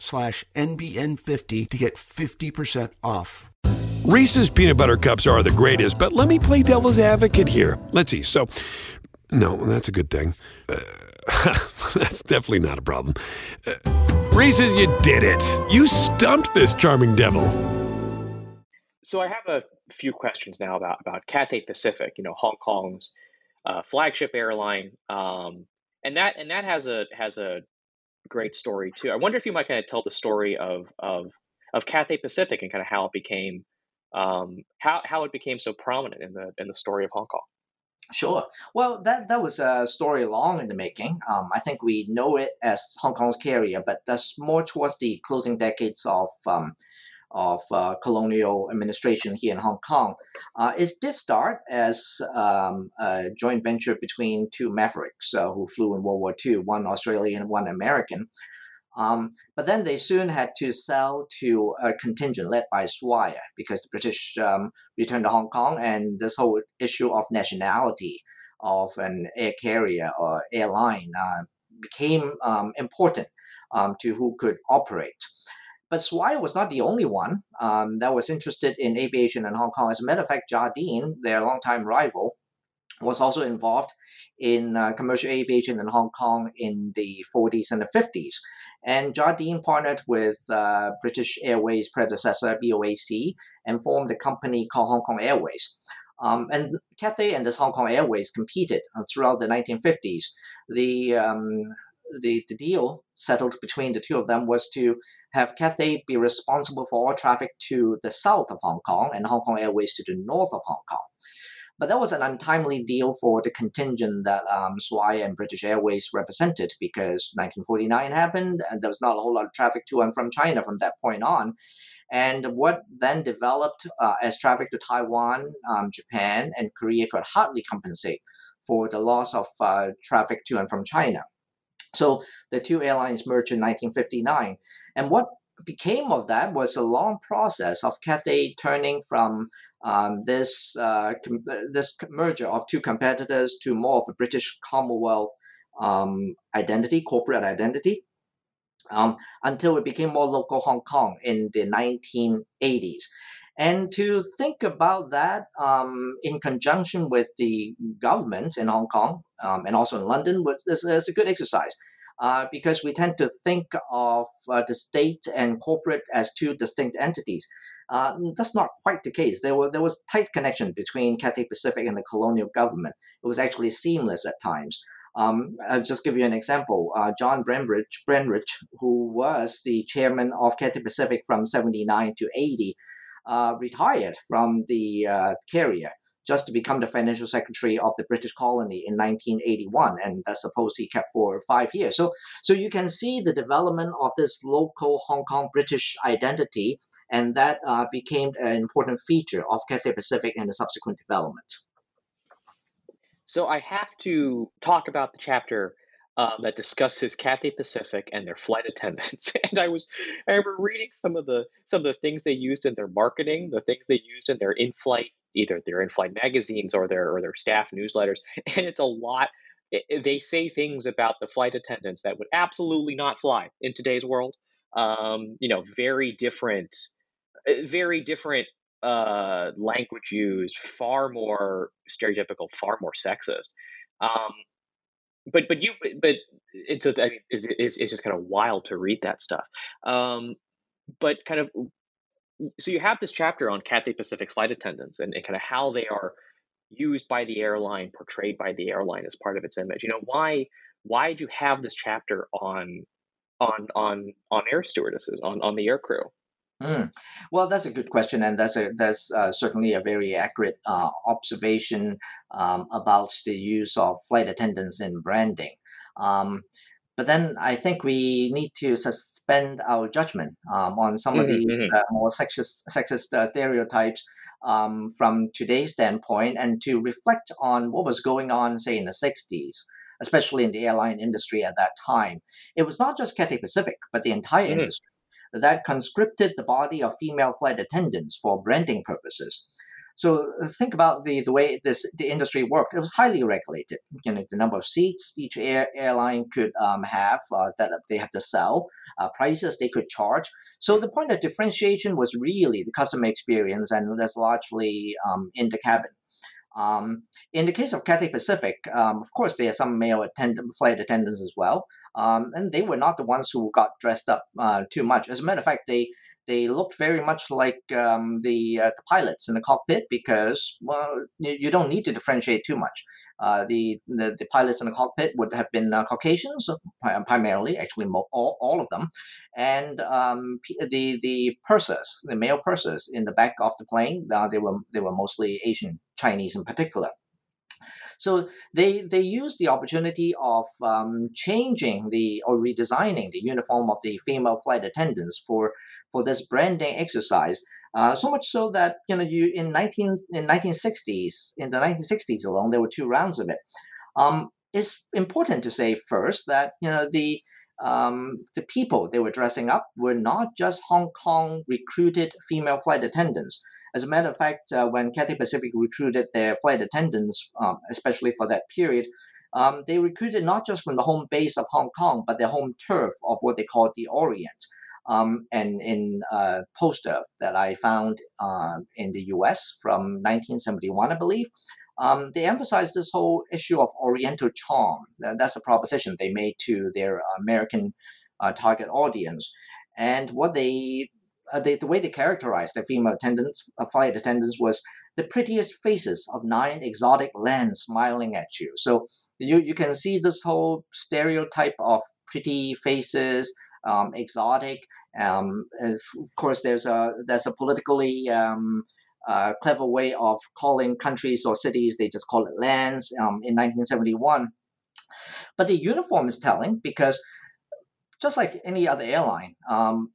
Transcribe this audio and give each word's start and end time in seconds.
slash 0.01 0.43
NBN50 0.55 1.69
to 1.69 1.77
get 1.77 1.95
50% 1.95 2.91
off. 3.03 3.49
Reese's 4.03 4.49
peanut 4.49 4.77
butter 4.77 4.97
cups 4.97 5.27
are 5.27 5.43
the 5.43 5.51
greatest, 5.51 5.99
but 5.99 6.11
let 6.11 6.27
me 6.27 6.39
play 6.39 6.63
devil's 6.63 6.97
advocate 6.97 7.47
here. 7.47 7.77
Let's 7.91 8.11
see. 8.11 8.23
So, 8.23 8.47
no, 9.31 9.55
that's 9.57 9.87
a 9.87 9.91
good 9.91 10.09
thing. 10.09 10.33
Uh, 10.67 10.79
that's 11.93 12.23
definitely 12.23 12.59
not 12.59 12.79
a 12.79 12.81
problem. 12.81 13.13
Uh, 13.65 13.75
Reese's, 14.33 14.73
you 14.73 14.93
did 15.01 15.23
it. 15.23 15.43
You 15.71 15.87
stumped 15.87 16.53
this 16.55 16.73
charming 16.73 17.15
devil. 17.15 17.45
So 19.03 19.21
I 19.21 19.27
have 19.27 19.45
a 19.47 19.63
few 19.93 20.13
questions 20.13 20.59
now 20.59 20.77
about 20.77 20.97
about 21.01 21.25
Cathay 21.27 21.61
Pacific. 21.61 22.13
You 22.17 22.23
know, 22.23 22.33
Hong 22.37 22.55
Kong's 22.61 23.11
uh, 23.65 23.81
flagship 23.83 24.31
airline, 24.33 24.91
um, 25.09 25.65
and 26.03 26.17
that 26.17 26.37
and 26.39 26.49
that 26.49 26.63
has 26.63 26.87
a 26.87 27.05
has 27.11 27.37
a 27.37 27.61
great 28.29 28.55
story 28.55 28.91
too. 28.95 29.11
I 29.11 29.15
wonder 29.15 29.37
if 29.37 29.45
you 29.45 29.51
might 29.51 29.67
kind 29.67 29.79
of 29.79 29.87
tell 29.87 30.03
the 30.03 30.11
story 30.11 30.57
of 30.57 30.87
of 30.99 31.27
of 31.73 31.85
Cathay 31.85 32.17
Pacific 32.17 32.61
and 32.61 32.71
kind 32.71 32.81
of 32.81 32.87
how 32.87 33.05
it 33.05 33.11
became 33.13 33.65
um, 34.13 34.57
how 34.79 35.01
how 35.05 35.23
it 35.23 35.31
became 35.31 35.59
so 35.59 35.73
prominent 35.73 36.21
in 36.21 36.33
the 36.33 36.51
in 36.57 36.67
the 36.67 36.75
story 36.75 37.05
of 37.05 37.11
Hong 37.13 37.27
Kong. 37.27 37.41
Sure. 38.11 38.45
Well, 38.73 39.01
that 39.03 39.29
that 39.29 39.41
was 39.41 39.59
a 39.59 39.87
story 39.87 40.25
long 40.25 40.59
in 40.59 40.67
the 40.67 40.73
making. 40.73 41.19
Um, 41.29 41.49
I 41.53 41.59
think 41.59 41.81
we 41.81 42.05
know 42.09 42.35
it 42.35 42.51
as 42.61 42.95
Hong 43.01 43.13
Kong's 43.13 43.37
carrier, 43.37 43.81
but 43.85 44.01
that's 44.05 44.37
more 44.37 44.63
towards 44.63 44.97
the 44.97 45.21
closing 45.25 45.57
decades 45.57 46.05
of 46.05 46.29
um, 46.45 46.75
of 47.33 47.61
uh, 47.71 47.95
colonial 48.03 48.69
administration 48.71 49.35
here 49.39 49.53
in 49.53 49.59
Hong 49.59 49.79
Kong. 49.87 50.15
Uh, 50.55 50.73
it 50.77 50.89
did 51.01 51.13
start 51.13 51.59
as 51.69 52.21
um, 52.35 52.89
a 52.99 53.29
joint 53.37 53.63
venture 53.63 53.97
between 53.99 54.49
two 54.51 54.73
mavericks 54.73 55.33
uh, 55.33 55.51
who 55.51 55.67
flew 55.67 55.95
in 55.95 56.03
World 56.03 56.21
War 56.21 56.35
II, 56.45 56.57
one 56.57 56.85
Australian, 56.85 57.47
one 57.47 57.67
American. 57.67 58.27
Um, 58.97 59.31
but 59.55 59.65
then 59.65 59.83
they 59.83 59.97
soon 59.97 60.27
had 60.27 60.51
to 60.57 60.73
sell 60.73 61.25
to 61.39 61.75
a 61.81 61.93
contingent 61.93 62.49
led 62.49 62.65
by 62.71 62.85
Swire 62.85 63.41
because 63.55 63.81
the 63.81 63.89
British 63.89 64.37
um, 64.37 64.71
returned 64.97 65.23
to 65.23 65.29
Hong 65.29 65.49
Kong, 65.49 65.77
and 65.79 66.19
this 66.19 66.35
whole 66.35 66.61
issue 66.79 67.09
of 67.09 67.23
nationality 67.31 68.21
of 68.59 68.91
an 68.97 69.29
air 69.37 69.53
carrier 69.61 70.11
or 70.19 70.43
airline 70.51 71.11
uh, 71.17 71.43
became 71.81 72.33
um, 72.43 72.73
important 72.77 73.27
um, 73.73 73.95
to 74.01 74.13
who 74.13 74.35
could 74.37 74.57
operate. 74.69 75.15
But 75.91 76.01
Swire 76.01 76.39
was 76.39 76.55
not 76.55 76.69
the 76.69 76.79
only 76.79 77.03
one 77.03 77.43
um, 77.59 77.99
that 77.99 78.15
was 78.15 78.29
interested 78.29 78.75
in 78.79 78.97
aviation 78.97 79.45
in 79.45 79.53
Hong 79.53 79.71
Kong. 79.71 79.91
As 79.91 80.01
a 80.01 80.05
matter 80.05 80.21
of 80.21 80.27
fact, 80.27 80.49
Jardine, 80.49 81.17
their 81.21 81.41
longtime 81.41 81.83
rival, 81.83 82.37
was 83.01 83.19
also 83.19 83.41
involved 83.41 83.89
in 84.39 84.77
uh, 84.77 84.93
commercial 84.93 85.29
aviation 85.29 85.81
in 85.81 85.87
Hong 85.87 86.09
Kong 86.11 86.51
in 86.55 86.93
the 86.95 87.25
40s 87.35 87.71
and 87.71 87.81
the 87.81 87.89
50s. 87.93 88.35
And 88.85 89.13
Jardine 89.13 89.61
partnered 89.61 90.01
with 90.07 90.39
uh, 90.49 90.91
British 91.01 91.37
Airways 91.43 91.89
predecessor 91.89 92.57
BOAC 92.63 93.33
and 93.65 93.83
formed 93.83 94.11
a 94.11 94.15
company 94.15 94.67
called 94.71 94.89
Hong 94.89 95.01
Kong 95.01 95.19
Airways. 95.21 95.77
Um, 96.23 96.47
and 96.51 96.75
Cathay 96.99 97.33
and 97.33 97.45
this 97.45 97.57
Hong 97.57 97.73
Kong 97.73 97.89
Airways 97.89 98.31
competed 98.31 98.81
uh, 98.95 99.03
throughout 99.11 99.39
the 99.39 99.47
1950s. 99.47 100.23
The, 100.69 101.15
um, 101.15 101.63
the, 102.21 102.43
the 102.47 102.55
deal 102.55 103.03
settled 103.13 103.55
between 103.61 103.93
the 103.93 104.03
two 104.05 104.17
of 104.17 104.27
them 104.27 104.47
was 104.47 104.69
to 104.73 104.95
have 105.33 105.55
Cathay 105.57 106.03
be 106.07 106.17
responsible 106.17 106.85
for 106.89 107.07
all 107.07 107.15
traffic 107.15 107.51
to 107.69 107.97
the 108.03 108.11
south 108.11 108.47
of 108.51 108.59
Hong 108.61 108.79
Kong 108.85 109.11
and 109.13 109.25
Hong 109.27 109.41
Kong 109.41 109.59
Airways 109.59 109.93
to 109.95 110.03
the 110.05 110.15
north 110.17 110.49
of 110.53 110.61
Hong 110.65 110.81
Kong. 110.89 111.05
But 111.81 111.89
that 111.89 111.99
was 111.99 112.11
an 112.11 112.21
untimely 112.21 112.83
deal 112.83 113.15
for 113.19 113.41
the 113.41 113.49
contingent 113.49 114.25
that 114.25 114.43
um, 114.47 114.75
and 114.99 115.35
British 115.35 115.63
Airways 115.63 116.09
represented 116.13 116.71
because 116.79 117.31
1949 117.33 118.11
happened 118.11 118.61
and 118.69 118.81
there 118.81 118.89
was 118.89 119.01
not 119.01 119.17
a 119.17 119.19
whole 119.19 119.33
lot 119.33 119.45
of 119.45 119.53
traffic 119.53 119.87
to 119.87 120.01
and 120.01 120.13
from 120.13 120.29
China 120.29 120.63
from 120.63 120.77
that 120.77 120.93
point 121.01 121.23
on. 121.23 121.55
And 122.11 122.45
what 122.55 122.81
then 122.99 123.23
developed 123.23 123.87
uh, 123.99 124.13
as 124.21 124.37
traffic 124.37 124.69
to 124.69 124.79
Taiwan, 124.87 125.53
um, 125.71 125.89
Japan, 125.91 126.51
and 126.55 126.69
Korea 126.75 127.07
could 127.09 127.23
hardly 127.25 127.63
compensate 127.63 128.21
for 128.67 128.87
the 128.87 128.99
loss 128.99 129.33
of 129.33 129.47
uh, 129.59 129.87
traffic 130.03 130.43
to 130.47 130.59
and 130.59 130.69
from 130.69 130.83
China. 130.85 131.23
So 131.93 132.21
the 132.51 132.59
two 132.59 132.81
airlines 132.81 133.27
merged 133.27 133.51
in 133.51 133.59
1959. 133.59 134.57
And 134.95 135.09
what 135.09 135.27
became 135.65 136.11
of 136.11 136.27
that 136.27 136.53
was 136.53 136.75
a 136.75 136.81
long 136.81 137.17
process 137.27 137.83
of 137.83 137.93
Cathay 138.03 138.55
turning 138.55 139.01
from 139.07 139.49
um, 139.83 140.23
this 140.25 140.75
uh, 140.77 141.13
com- 141.25 141.43
this 141.71 141.97
merger 142.09 142.47
of 142.47 142.65
two 142.67 142.81
competitors 142.81 143.57
to 143.63 143.75
more 143.75 143.97
of 143.97 144.03
a 144.09 144.13
British 144.13 144.57
Commonwealth 144.63 145.31
um, 145.79 146.35
identity, 146.55 147.01
corporate 147.01 147.43
identity, 147.43 148.03
um, 148.89 149.17
until 149.43 149.77
it 149.77 149.85
became 149.85 150.09
more 150.09 150.25
local 150.25 150.59
Hong 150.59 150.81
Kong 150.81 151.17
in 151.23 151.49
the 151.53 151.65
1980s. 151.65 153.03
And 153.57 153.91
to 153.93 154.23
think 154.37 154.63
about 154.63 155.11
that 155.11 155.43
um, 155.59 156.15
in 156.23 156.39
conjunction 156.39 157.09
with 157.09 157.27
the 157.37 157.75
government 157.99 158.57
in 158.57 158.67
Hong 158.67 158.87
Kong 158.87 159.21
um, 159.43 159.65
and 159.65 159.75
also 159.75 159.97
in 159.99 160.05
London 160.05 160.43
was 160.43 160.63
is, 160.67 160.83
is 160.83 161.07
a 161.07 161.13
good 161.13 161.27
exercise. 161.27 161.75
Uh, 162.21 162.45
because 162.51 162.83
we 162.83 162.93
tend 162.93 163.17
to 163.17 163.27
think 163.43 163.65
of 163.91 164.27
uh, 164.51 164.61
the 164.67 164.75
state 164.75 165.23
and 165.35 165.59
corporate 165.59 166.03
as 166.13 166.31
two 166.35 166.53
distinct 166.53 166.95
entities. 166.99 167.47
Uh, 167.89 168.13
that's 168.37 168.53
not 168.53 168.69
quite 168.83 169.01
the 169.03 169.11
case. 169.11 169.41
There, 169.41 169.55
were, 169.55 169.71
there 169.71 169.81
was 169.81 170.03
tight 170.11 170.27
connection 170.31 170.71
between 170.75 171.17
Cathay 171.17 171.45
Pacific 171.45 171.87
and 171.87 171.97
the 171.97 172.03
colonial 172.03 172.49
government. 172.53 172.93
It 173.23 173.27
was 173.27 173.39
actually 173.39 173.71
seamless 173.71 174.23
at 174.25 174.35
times. 174.41 174.83
Um, 175.15 175.57
I'll 175.67 175.81
just 175.81 176.03
give 176.03 176.15
you 176.15 176.23
an 176.23 176.31
example. 176.31 176.91
Uh, 176.95 177.11
John 177.17 177.43
Bremridge, 177.43 178.03
Bremridge, 178.07 178.55
who 178.79 179.11
was 179.11 179.61
the 179.65 179.83
chairman 179.87 180.31
of 180.39 180.57
Cathay 180.57 180.81
Pacific 180.81 181.23
from 181.27 181.45
79 181.45 182.13
to 182.17 182.29
80, 182.35 182.75
uh, 183.25 183.55
retired 183.59 184.15
from 184.27 184.65
the 184.67 185.07
uh, 185.07 185.33
carrier 185.51 185.91
just 186.27 186.45
to 186.45 186.51
become 186.51 186.79
the 186.79 186.87
financial 186.87 187.27
secretary 187.27 187.77
of 187.79 187.93
the 187.97 188.03
British 188.03 188.31
colony 188.33 188.83
in 188.85 188.95
1981, 188.95 189.97
and 190.03 190.23
that's 190.25 190.41
supposed 190.41 190.75
he 190.77 190.87
kept 190.87 191.09
for 191.11 191.41
five 191.47 191.69
years. 191.73 191.97
So, 191.97 192.13
so 192.43 192.53
you 192.53 192.69
can 192.69 192.89
see 192.89 193.21
the 193.21 193.33
development 193.33 193.93
of 193.99 194.11
this 194.17 194.39
local 194.43 194.99
Hong 195.07 195.23
Kong 195.23 195.49
British 195.51 195.95
identity, 196.05 196.79
and 197.11 197.35
that 197.35 197.59
uh, 197.65 197.85
became 197.91 198.31
an 198.39 198.55
important 198.55 198.99
feature 199.07 199.43
of 199.49 199.61
Cathay 199.67 199.93
Pacific 199.93 200.33
and 200.37 200.47
the 200.47 200.53
subsequent 200.53 200.99
development. 200.99 201.51
So 203.25 203.47
I 203.47 203.59
have 203.59 203.89
to 204.01 204.51
talk 204.61 204.87
about 204.87 205.13
the 205.13 205.19
chapter 205.19 205.73
um, 206.17 206.39
that 206.43 206.55
discusses 206.55 207.15
Cathay 207.15 207.51
Pacific 207.51 208.09
and 208.11 208.27
their 208.27 208.35
flight 208.35 208.65
attendants. 208.67 209.33
and 209.49 209.59
I 209.59 209.67
was, 209.69 209.87
I 210.27 210.31
remember 210.31 210.55
reading 210.59 210.89
some 210.91 211.15
of 211.15 211.25
the 211.25 211.45
some 211.65 211.79
of 211.79 211.85
the 211.85 211.99
things 211.99 212.23
they 212.23 212.33
used 212.33 212.65
in 212.65 212.75
their 212.75 212.87
marketing, 212.87 213.49
the 213.51 213.61
things 213.61 213.85
they 213.87 214.01
used 214.03 214.29
in 214.29 214.37
their 214.39 214.51
in-flight 214.51 215.11
either 215.33 215.61
their 215.65 215.81
in-flight 215.81 216.13
magazines 216.21 216.73
or 216.73 216.87
their 216.87 217.13
or 217.15 217.21
their 217.21 217.35
staff 217.35 217.69
newsletters, 217.73 218.17
and 218.55 218.65
it's 218.65 218.79
a 218.79 218.85
lot. 218.85 219.29
They 220.03 220.19
say 220.19 220.49
things 220.49 220.85
about 220.85 221.15
the 221.21 221.27
flight 221.27 221.55
attendants 221.55 222.03
that 222.03 222.19
would 222.19 222.27
absolutely 222.33 222.95
not 222.95 223.19
fly 223.19 223.49
in 223.61 223.73
today's 223.73 224.03
world. 224.03 224.35
Um, 224.75 225.37
you 225.39 225.47
know, 225.47 225.63
very 225.77 226.11
different, 226.11 226.75
uh, 227.47 227.65
very 227.65 228.01
different 228.01 228.47
uh, 228.83 229.51
language 229.55 230.11
used, 230.11 230.57
far 230.57 231.07
more 231.07 231.69
stereotypical, 231.89 232.49
far 232.51 232.77
more 232.81 232.91
sexist. 232.91 233.49
Um, 234.01 234.33
but 235.31 235.43
but 235.47 235.61
you 235.61 235.73
but 236.01 236.15
it's 236.53 236.85
a, 236.85 237.01
I 237.01 237.09
mean, 237.09 237.19
it's, 237.29 237.77
it's 237.77 237.91
just 237.91 238.03
kind 238.03 238.15
of 238.15 238.23
wild 238.23 238.65
to 238.65 238.77
read 238.77 238.99
that 239.03 239.21
stuff. 239.21 239.45
Um, 239.83 240.35
but 240.99 241.17
kind 241.25 241.39
of 241.39 241.49
so 242.59 242.71
you 242.71 242.79
have 242.79 242.97
this 242.99 243.11
chapter 243.11 243.49
on 243.49 243.61
Cathay 243.61 243.93
Pacific 243.93 244.31
flight 244.31 244.51
attendants 244.51 244.99
and, 244.99 245.13
and 245.13 245.23
kind 245.23 245.35
of 245.35 245.41
how 245.41 245.71
they 245.71 245.87
are 245.87 246.13
used 246.69 247.07
by 247.07 247.25
the 247.25 247.39
airline, 247.39 247.91
portrayed 247.95 248.37
by 248.37 248.53
the 248.53 248.69
airline 248.69 249.05
as 249.05 249.15
part 249.15 249.37
of 249.37 249.43
its 249.43 249.57
image. 249.57 249.83
You 249.83 249.89
know, 249.89 250.01
why 250.03 250.47
why 250.83 251.09
did 251.09 251.21
you 251.21 251.27
have 251.37 251.61
this 251.61 251.75
chapter 251.75 252.27
on 252.33 252.83
on 253.39 253.67
on 253.75 254.13
on 254.31 254.43
air 254.51 254.63
stewardesses, 254.63 255.19
on 255.23 255.41
on 255.41 255.55
the 255.55 255.67
air 255.67 255.79
crew? 255.79 256.11
Mm. 256.61 256.91
Well, 257.31 257.47
that's 257.47 257.65
a 257.65 257.71
good 257.71 257.89
question, 257.89 258.23
and 258.23 258.37
that's 258.37 258.55
a 258.55 258.69
that's 258.77 259.11
uh, 259.11 259.31
certainly 259.31 259.73
a 259.73 259.81
very 259.81 260.15
accurate 260.15 260.59
uh, 260.65 260.89
observation 261.07 261.97
um, 262.31 262.65
about 262.71 263.09
the 263.25 263.33
use 263.33 263.77
of 263.77 263.97
flight 264.07 264.29
attendants 264.29 264.79
in 264.81 265.01
branding. 265.01 265.55
Um, 265.97 266.43
but 266.97 267.07
then 267.07 267.35
I 267.39 267.55
think 267.55 267.83
we 267.83 268.29
need 268.33 268.51
to 268.57 268.75
suspend 268.75 269.61
our 269.67 269.87
judgment 269.87 270.35
um, 270.53 270.77
on 270.77 270.97
some 270.97 271.15
mm-hmm, 271.15 271.21
of 271.21 271.27
these 271.27 271.45
mm-hmm. 271.45 271.75
uh, 271.75 271.81
more 271.89 272.09
sexist, 272.09 272.63
sexist 272.69 273.13
uh, 273.13 273.25
stereotypes 273.25 274.03
um, 274.45 274.89
from 274.97 275.29
today's 275.33 275.71
standpoint 275.71 276.37
and 276.39 276.61
to 276.63 276.81
reflect 276.81 277.31
on 277.41 277.71
what 277.71 277.85
was 277.85 278.01
going 278.01 278.29
on, 278.29 278.59
say, 278.59 278.77
in 278.77 278.85
the 278.85 278.91
60s, 278.91 279.65
especially 280.01 280.43
in 280.43 280.51
the 280.51 280.67
airline 280.67 280.99
industry 280.99 281.43
at 281.43 281.55
that 281.57 281.71
time. 281.85 282.19
It 282.55 282.63
was 282.63 282.79
not 282.79 282.97
just 282.97 283.15
Cathay 283.15 283.37
Pacific, 283.39 283.77
but 283.93 284.03
the 284.03 284.11
entire 284.11 284.43
mm-hmm. 284.43 284.59
industry 284.59 284.91
that 285.33 285.63
conscripted 285.63 286.33
the 286.35 286.43
body 286.43 286.81
of 286.83 286.93
female 286.99 287.33
flight 287.37 287.59
attendants 287.59 288.17
for 288.21 288.41
branding 288.41 288.83
purposes. 288.85 289.47
So 289.95 290.31
uh, 290.41 290.47
think 290.47 290.73
about 290.73 291.05
the, 291.05 291.21
the 291.21 291.31
way 291.31 291.59
this 291.63 291.85
the 291.97 292.09
industry 292.09 292.43
worked. 292.43 292.73
It 292.73 292.79
was 292.79 292.93
highly 292.93 293.23
regulated. 293.23 293.79
You 294.05 294.13
know, 294.13 294.25
the 294.29 294.37
number 294.37 294.57
of 294.57 294.65
seats 294.65 295.13
each 295.17 295.37
air, 295.37 295.67
airline 295.75 296.25
could 296.33 296.51
um, 296.59 296.83
have 296.83 297.19
uh, 297.31 297.51
that 297.57 297.71
they 297.89 297.97
have 297.97 298.09
to 298.11 298.21
sell, 298.21 298.67
uh, 298.99 299.09
prices 299.15 299.57
they 299.57 299.69
could 299.69 299.89
charge. 299.89 300.29
So 300.59 300.79
the 300.79 300.89
point 300.89 301.11
of 301.11 301.19
differentiation 301.19 301.97
was 301.97 302.15
really 302.19 302.63
the 302.63 302.71
customer 302.71 303.05
experience, 303.05 303.71
and 303.71 303.99
that's 303.99 304.17
largely 304.17 304.93
um, 305.09 305.31
in 305.35 305.49
the 305.49 305.59
cabin. 305.63 305.91
Um, 306.57 307.03
in 307.31 307.45
the 307.45 307.53
case 307.53 307.71
of 307.71 307.85
Cathay 307.85 308.09
Pacific, 308.09 308.55
um, 308.73 308.97
of 308.97 309.07
course, 309.15 309.35
there 309.35 309.49
are 309.49 309.53
some 309.53 309.79
male 309.79 310.01
attendant, 310.01 310.51
flight 310.57 310.79
attendants 310.79 311.21
as 311.21 311.33
well, 311.37 311.65
um, 311.95 312.31
and 312.33 312.51
they 312.51 312.61
were 312.61 312.77
not 312.77 312.97
the 312.97 313.05
ones 313.05 313.29
who 313.31 313.51
got 313.53 313.71
dressed 313.79 314.09
up 314.09 314.23
uh, 314.39 314.63
too 314.71 314.83
much. 314.83 315.09
As 315.09 315.19
a 315.19 315.23
matter 315.23 315.39
of 315.39 315.45
fact, 315.45 315.63
they 315.67 315.89
they 316.27 316.47
looked 316.47 316.77
very 316.77 317.03
much 317.03 317.23
like 317.29 317.61
um, 317.75 318.21
the 318.21 318.59
uh, 318.59 318.71
the 318.77 318.83
pilots 318.87 319.27
in 319.27 319.35
the 319.35 319.41
cockpit 319.41 319.85
because 319.89 320.57
well, 320.61 321.05
you, 321.19 321.51
don't 321.51 321.69
need 321.69 321.83
to 321.85 321.91
differentiate 321.91 322.43
too 322.45 322.55
much. 322.55 322.85
Uh, 323.19 323.43
the, 323.45 323.79
the, 323.87 324.15
the 324.17 324.25
pilots 324.31 324.61
in 324.61 324.67
the 324.67 324.73
cockpit 324.73 325.13
would 325.17 325.33
have 325.33 325.47
been 325.51 325.73
uh, 325.73 325.83
Caucasians 325.85 326.49
primarily, 327.07 327.57
actually 327.57 327.87
all, 328.11 328.37
all 328.39 328.61
of 328.61 328.67
them, 328.69 328.89
and 329.35 329.79
um, 329.81 330.39
the 330.69 330.99
the 331.01 331.37
pursers, 331.43 331.99
the 332.03 332.15
male 332.15 332.39
pursers 332.39 332.89
in 332.93 333.05
the 333.05 333.11
back 333.11 333.35
of 333.41 333.51
the 333.59 333.65
plane, 333.65 334.07
uh, 334.13 334.27
they 334.27 334.37
were 334.37 334.57
they 334.73 334.79
were 334.79 334.95
mostly 334.95 335.39
Asian 335.45 335.79
Chinese 335.97 336.35
in 336.35 336.43
particular. 336.43 336.89
So 338.01 338.27
they 338.55 338.81
they 338.81 339.01
use 339.01 339.37
the 339.37 339.49
opportunity 339.49 340.13
of 340.19 340.47
um, 340.63 341.09
changing 341.13 341.89
the 341.91 342.23
or 342.25 342.41
redesigning 342.41 343.11
the 343.11 343.21
uniform 343.21 343.69
of 343.69 343.77
the 343.83 343.99
female 344.05 344.39
flight 344.43 344.65
attendants 344.65 345.23
for 345.27 345.53
for 345.91 346.03
this 346.03 346.25
branding 346.25 346.75
exercise. 346.77 347.39
Uh, 347.73 347.95
so 347.95 348.09
much 348.09 348.25
so 348.25 348.49
that 348.49 348.77
you 348.89 348.95
know 348.95 349.03
you 349.03 349.31
in 349.33 349.49
19 349.49 349.97
in 350.13 350.25
1960s 350.25 351.33
in 351.37 351.51
the 351.51 351.59
1960s 351.59 352.25
alone 352.25 352.49
there 352.49 352.59
were 352.59 352.75
two 352.75 352.87
rounds 352.87 353.19
of 353.19 353.29
it. 353.29 353.37
Um, 353.95 354.29
it's 354.51 354.87
important 354.93 355.43
to 355.43 355.51
say 355.51 355.75
first 355.75 356.25
that 356.27 356.53
you 356.61 356.71
know 356.71 356.87
the 356.91 357.21
um, 357.61 358.23
the 358.35 358.43
people 358.43 358.89
they 358.89 358.99
were 358.99 359.11
dressing 359.11 359.49
up 359.49 359.67
were 359.77 359.93
not 359.93 360.29
just 360.37 360.63
Hong 360.67 360.89
Kong 361.03 361.43
recruited 361.47 362.13
female 362.27 362.57
flight 362.57 362.83
attendants. 362.83 363.41
As 363.73 363.83
a 363.83 363.87
matter 363.87 364.09
of 364.09 364.17
fact, 364.17 364.51
uh, 364.51 364.67
when 364.67 364.91
Cathay 364.91 365.15
Pacific 365.15 365.51
recruited 365.53 366.07
their 366.13 366.35
flight 366.41 366.61
attendants, 366.61 367.31
um, 367.39 367.57
especially 367.69 368.11
for 368.17 368.27
that 368.27 368.43
period, 368.53 368.87
um, 369.33 369.63
they 369.65 369.79
recruited 369.79 370.25
not 370.25 370.45
just 370.45 370.63
from 370.63 370.75
the 370.75 370.83
home 370.83 371.07
base 371.09 371.37
of 371.37 371.45
Hong 371.51 371.69
Kong, 371.77 372.03
but 372.05 372.19
their 372.19 372.27
home 372.27 372.55
turf 372.67 372.93
of 373.07 373.17
what 373.21 373.37
they 373.37 373.43
called 373.43 373.71
the 373.75 373.87
Orient. 373.87 374.45
Um, 374.89 375.27
and 375.31 375.61
in 375.61 376.01
a 376.11 376.41
poster 376.59 377.03
that 377.19 377.35
I 377.35 377.53
found 377.53 377.99
uh, 378.19 378.57
in 378.75 378.91
the 378.91 379.03
US 379.15 379.57
from 379.61 380.01
1971, 380.01 380.91
I 380.91 380.95
believe, 380.95 381.27
um, 381.81 382.11
they 382.13 382.25
emphasized 382.25 382.73
this 382.75 382.91
whole 382.93 383.23
issue 383.33 383.59
of 383.59 383.69
Oriental 383.81 384.29
charm. 384.29 384.79
That's 384.99 385.35
a 385.35 385.41
proposition 385.41 385.95
they 385.97 386.11
made 386.13 386.35
to 386.45 386.69
their 386.75 387.01
American 387.19 387.73
uh, 388.19 388.31
target 388.33 388.67
audience. 388.71 389.33
And 389.77 390.11
what 390.11 390.35
they, 390.35 390.89
uh, 391.33 391.39
they, 391.39 391.55
the 391.55 391.67
way 391.67 391.79
they 391.79 391.89
characterized 391.89 392.53
the 392.55 392.63
female 392.63 392.93
attendants, 392.93 393.49
uh, 393.59 393.65
flight 393.71 393.95
attendants, 393.95 394.37
was 394.39 394.61
the 394.95 395.05
prettiest 395.05 395.55
faces 395.63 396.07
of 396.13 396.21
nine 396.23 396.59
exotic 396.61 397.11
lands 397.15 397.61
smiling 397.61 398.15
at 398.15 398.27
you. 398.39 398.51
So 398.57 398.85
you, 399.17 399.37
you 399.39 399.55
can 399.55 399.73
see 399.73 399.97
this 399.97 400.21
whole 400.21 400.65
stereotype 400.71 401.55
of 401.59 401.81
pretty 402.11 402.53
faces, 402.63 403.33
um, 403.67 403.91
exotic. 403.95 404.59
Um, 404.99 405.45
of 405.63 405.79
course, 406.17 406.41
there's 406.43 406.65
a 406.65 406.91
there's 407.07 407.25
a 407.25 407.33
politically 407.33 408.09
um, 408.09 408.63
uh, 409.07 409.33
clever 409.41 409.65
way 409.65 409.93
of 409.93 410.19
calling 410.37 410.75
countries 410.75 411.25
or 411.25 411.35
cities. 411.35 411.77
They 411.77 411.89
just 411.89 412.07
call 412.07 412.25
it 412.25 412.33
lands 412.37 412.91
um, 412.99 413.21
in 413.23 413.35
1971. 413.35 414.29
But 415.37 415.47
the 415.47 415.57
uniform 415.57 416.07
is 416.07 416.19
telling 416.19 416.59
because 416.63 417.01
just 418.01 418.17
like 418.17 418.41
any 418.45 418.67
other 418.67 418.83
airline, 418.83 419.35
um, 419.49 419.91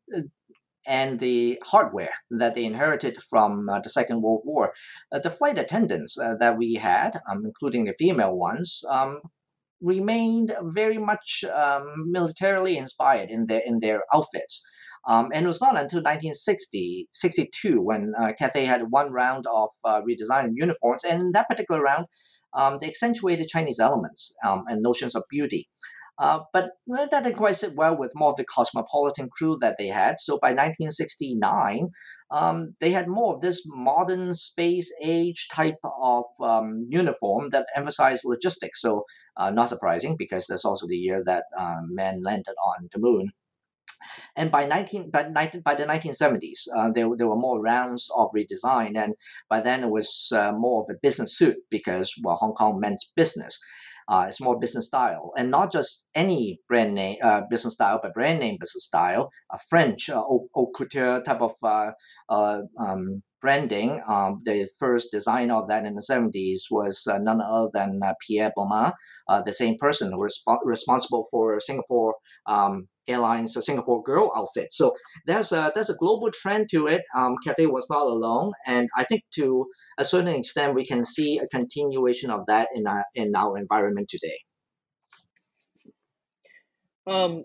and 0.87 1.19
the 1.19 1.61
hardware 1.65 2.13
that 2.31 2.55
they 2.55 2.65
inherited 2.65 3.19
from 3.29 3.69
uh, 3.69 3.81
the 3.81 3.89
Second 3.89 4.23
World 4.23 4.43
War, 4.45 4.73
uh, 5.13 5.19
the 5.19 5.31
flight 5.31 5.59
attendants 5.59 6.19
uh, 6.19 6.35
that 6.39 6.57
we 6.57 6.75
had, 6.75 7.17
um, 7.31 7.43
including 7.45 7.85
the 7.85 7.95
female 7.99 8.37
ones, 8.37 8.85
um, 8.89 9.21
remained 9.81 10.53
very 10.63 10.99
much 10.99 11.45
um, 11.53 11.93
militarily 12.07 12.79
inspired 12.79 13.31
in 13.31 13.47
their 13.47 13.63
in 13.67 13.81
their 13.81 14.03
outfits. 14.15 14.67
Um, 15.09 15.31
and 15.33 15.45
it 15.45 15.49
was 15.49 15.61
not 15.61 15.77
until 15.77 15.99
1960, 15.99 17.09
62, 17.13 17.81
when 17.81 18.13
uh, 18.19 18.33
Cathay 18.39 18.65
had 18.65 18.91
one 18.91 19.13
round 19.13 19.45
of 19.53 19.71
uh, 19.85 20.01
redesigned 20.03 20.53
uniforms. 20.55 21.05
And 21.05 21.21
in 21.21 21.33
that 21.33 21.49
particular 21.49 21.81
round, 21.81 22.07
um, 22.55 22.79
they 22.81 22.89
accentuated 22.89 23.47
Chinese 23.49 23.79
elements 23.79 24.35
um, 24.47 24.65
and 24.69 24.83
notions 24.83 25.15
of 25.15 25.23
beauty. 25.31 25.69
Uh, 26.19 26.41
but 26.53 26.71
that 26.87 27.11
didn't 27.11 27.37
quite 27.37 27.55
sit 27.55 27.75
well 27.77 27.97
with 27.97 28.13
more 28.15 28.31
of 28.31 28.37
the 28.37 28.45
cosmopolitan 28.45 29.29
crew 29.31 29.59
that 29.61 29.77
they 29.79 29.87
had. 29.87 30.19
So 30.19 30.39
by 30.41 30.49
1969, 30.49 31.91
um, 32.31 32.73
they 32.81 32.91
had 32.91 33.07
more 33.07 33.35
of 33.35 33.43
this 33.43 33.67
modern 33.67 34.33
space 34.33 34.93
age 35.05 35.49
type 35.53 35.77
of 36.01 36.25
um, 36.41 36.87
uniform 36.89 37.51
that 37.51 37.67
emphasized 37.77 38.25
logistics. 38.25 38.81
So 38.81 39.05
uh, 39.37 39.51
not 39.51 39.69
surprising 39.69 40.17
because 40.19 40.47
that's 40.47 40.65
also 40.65 40.87
the 40.87 40.97
year 40.97 41.23
that 41.27 41.45
um, 41.59 41.95
men 41.95 42.23
landed 42.25 42.55
on 42.65 42.89
the 42.91 42.99
moon. 42.99 43.33
And 44.37 44.51
by 44.51 44.65
19, 44.65 45.11
by, 45.11 45.29
19, 45.29 45.63
by 45.63 45.75
the 45.75 45.85
1970s, 45.85 46.69
uh, 46.77 46.91
there, 46.91 47.09
there 47.17 47.29
were 47.29 47.37
more 47.37 47.61
rounds 47.61 48.11
of 48.17 48.29
redesign. 48.37 48.97
And 48.97 49.15
by 49.49 49.61
then 49.61 49.83
it 49.85 49.91
was 49.91 50.33
uh, 50.35 50.53
more 50.53 50.83
of 50.83 50.89
a 50.91 50.99
business 51.03 51.37
suit 51.37 51.57
because, 51.71 52.15
well, 52.23 52.37
Hong 52.37 52.53
Kong 52.53 52.81
meant 52.81 53.05
business. 53.17 53.59
Uh, 54.09 54.27
it's 54.29 54.41
more 54.41 54.57
business 54.57 54.87
style, 54.87 55.33
and 55.37 55.51
not 55.51 55.73
just 55.73 56.09
any 56.15 56.61
brand 56.69 56.95
name 56.95 57.17
uh, 57.25 57.43
business 57.51 57.75
style, 57.75 57.99
but 58.01 58.13
brand 58.13 58.39
name 58.39 58.57
business 58.61 58.85
style. 58.85 59.33
A 59.53 59.59
French 59.69 60.09
uh, 60.09 60.23
haute 60.23 60.73
couture 60.77 61.21
type 61.23 61.41
of 61.41 61.51
uh, 61.65 61.91
uh, 62.29 62.61
um, 62.79 63.25
branding. 63.41 64.01
Um, 64.09 64.41
the 64.45 64.69
first 64.79 65.11
designer 65.11 65.55
of 65.55 65.69
that 65.69 65.85
in 65.85 65.95
the 65.95 66.07
70s 66.09 66.71
was 66.71 67.07
uh, 67.11 67.19
none 67.19 67.41
other 67.41 67.71
than 67.73 68.01
uh, 68.05 68.15
Pierre 68.25 68.53
Balmain, 68.57 68.93
uh, 69.29 69.43
the 69.43 69.53
same 69.53 69.77
person 69.79 70.13
who 70.13 70.21
was 70.21 70.41
resp- 70.49 70.59
responsible 70.65 71.27
for 71.31 71.59
Singapore 71.59 72.15
um, 72.47 72.89
Airlines, 73.09 73.57
a 73.57 73.63
Singapore 73.63 74.03
Girl 74.03 74.33
outfit. 74.37 74.73
So 74.73 74.95
there's 75.27 75.53
a 75.53 75.73
there's 75.75 75.91
a 75.91 75.97
global 75.97 76.31
trend 76.31 76.69
to 76.71 76.87
it. 76.87 77.03
Um, 77.17 77.37
Cathay 77.45 77.67
was 77.67 77.89
not 77.91 78.03
alone, 78.03 78.53
and 78.67 78.89
I 78.97 79.05
think 79.05 79.23
to 79.35 79.67
a 79.99 80.05
certain 80.05 80.35
extent 80.35 80.75
we 80.75 80.85
can 80.85 81.05
see 81.05 81.39
a 81.39 81.47
continuation 81.49 82.31
of 82.31 82.47
that 82.47 82.69
in 82.75 82.87
our 82.87 83.05
in 83.15 83.35
our 83.35 83.59
environment 83.59 84.09
today. 84.09 84.39
Um, 87.07 87.45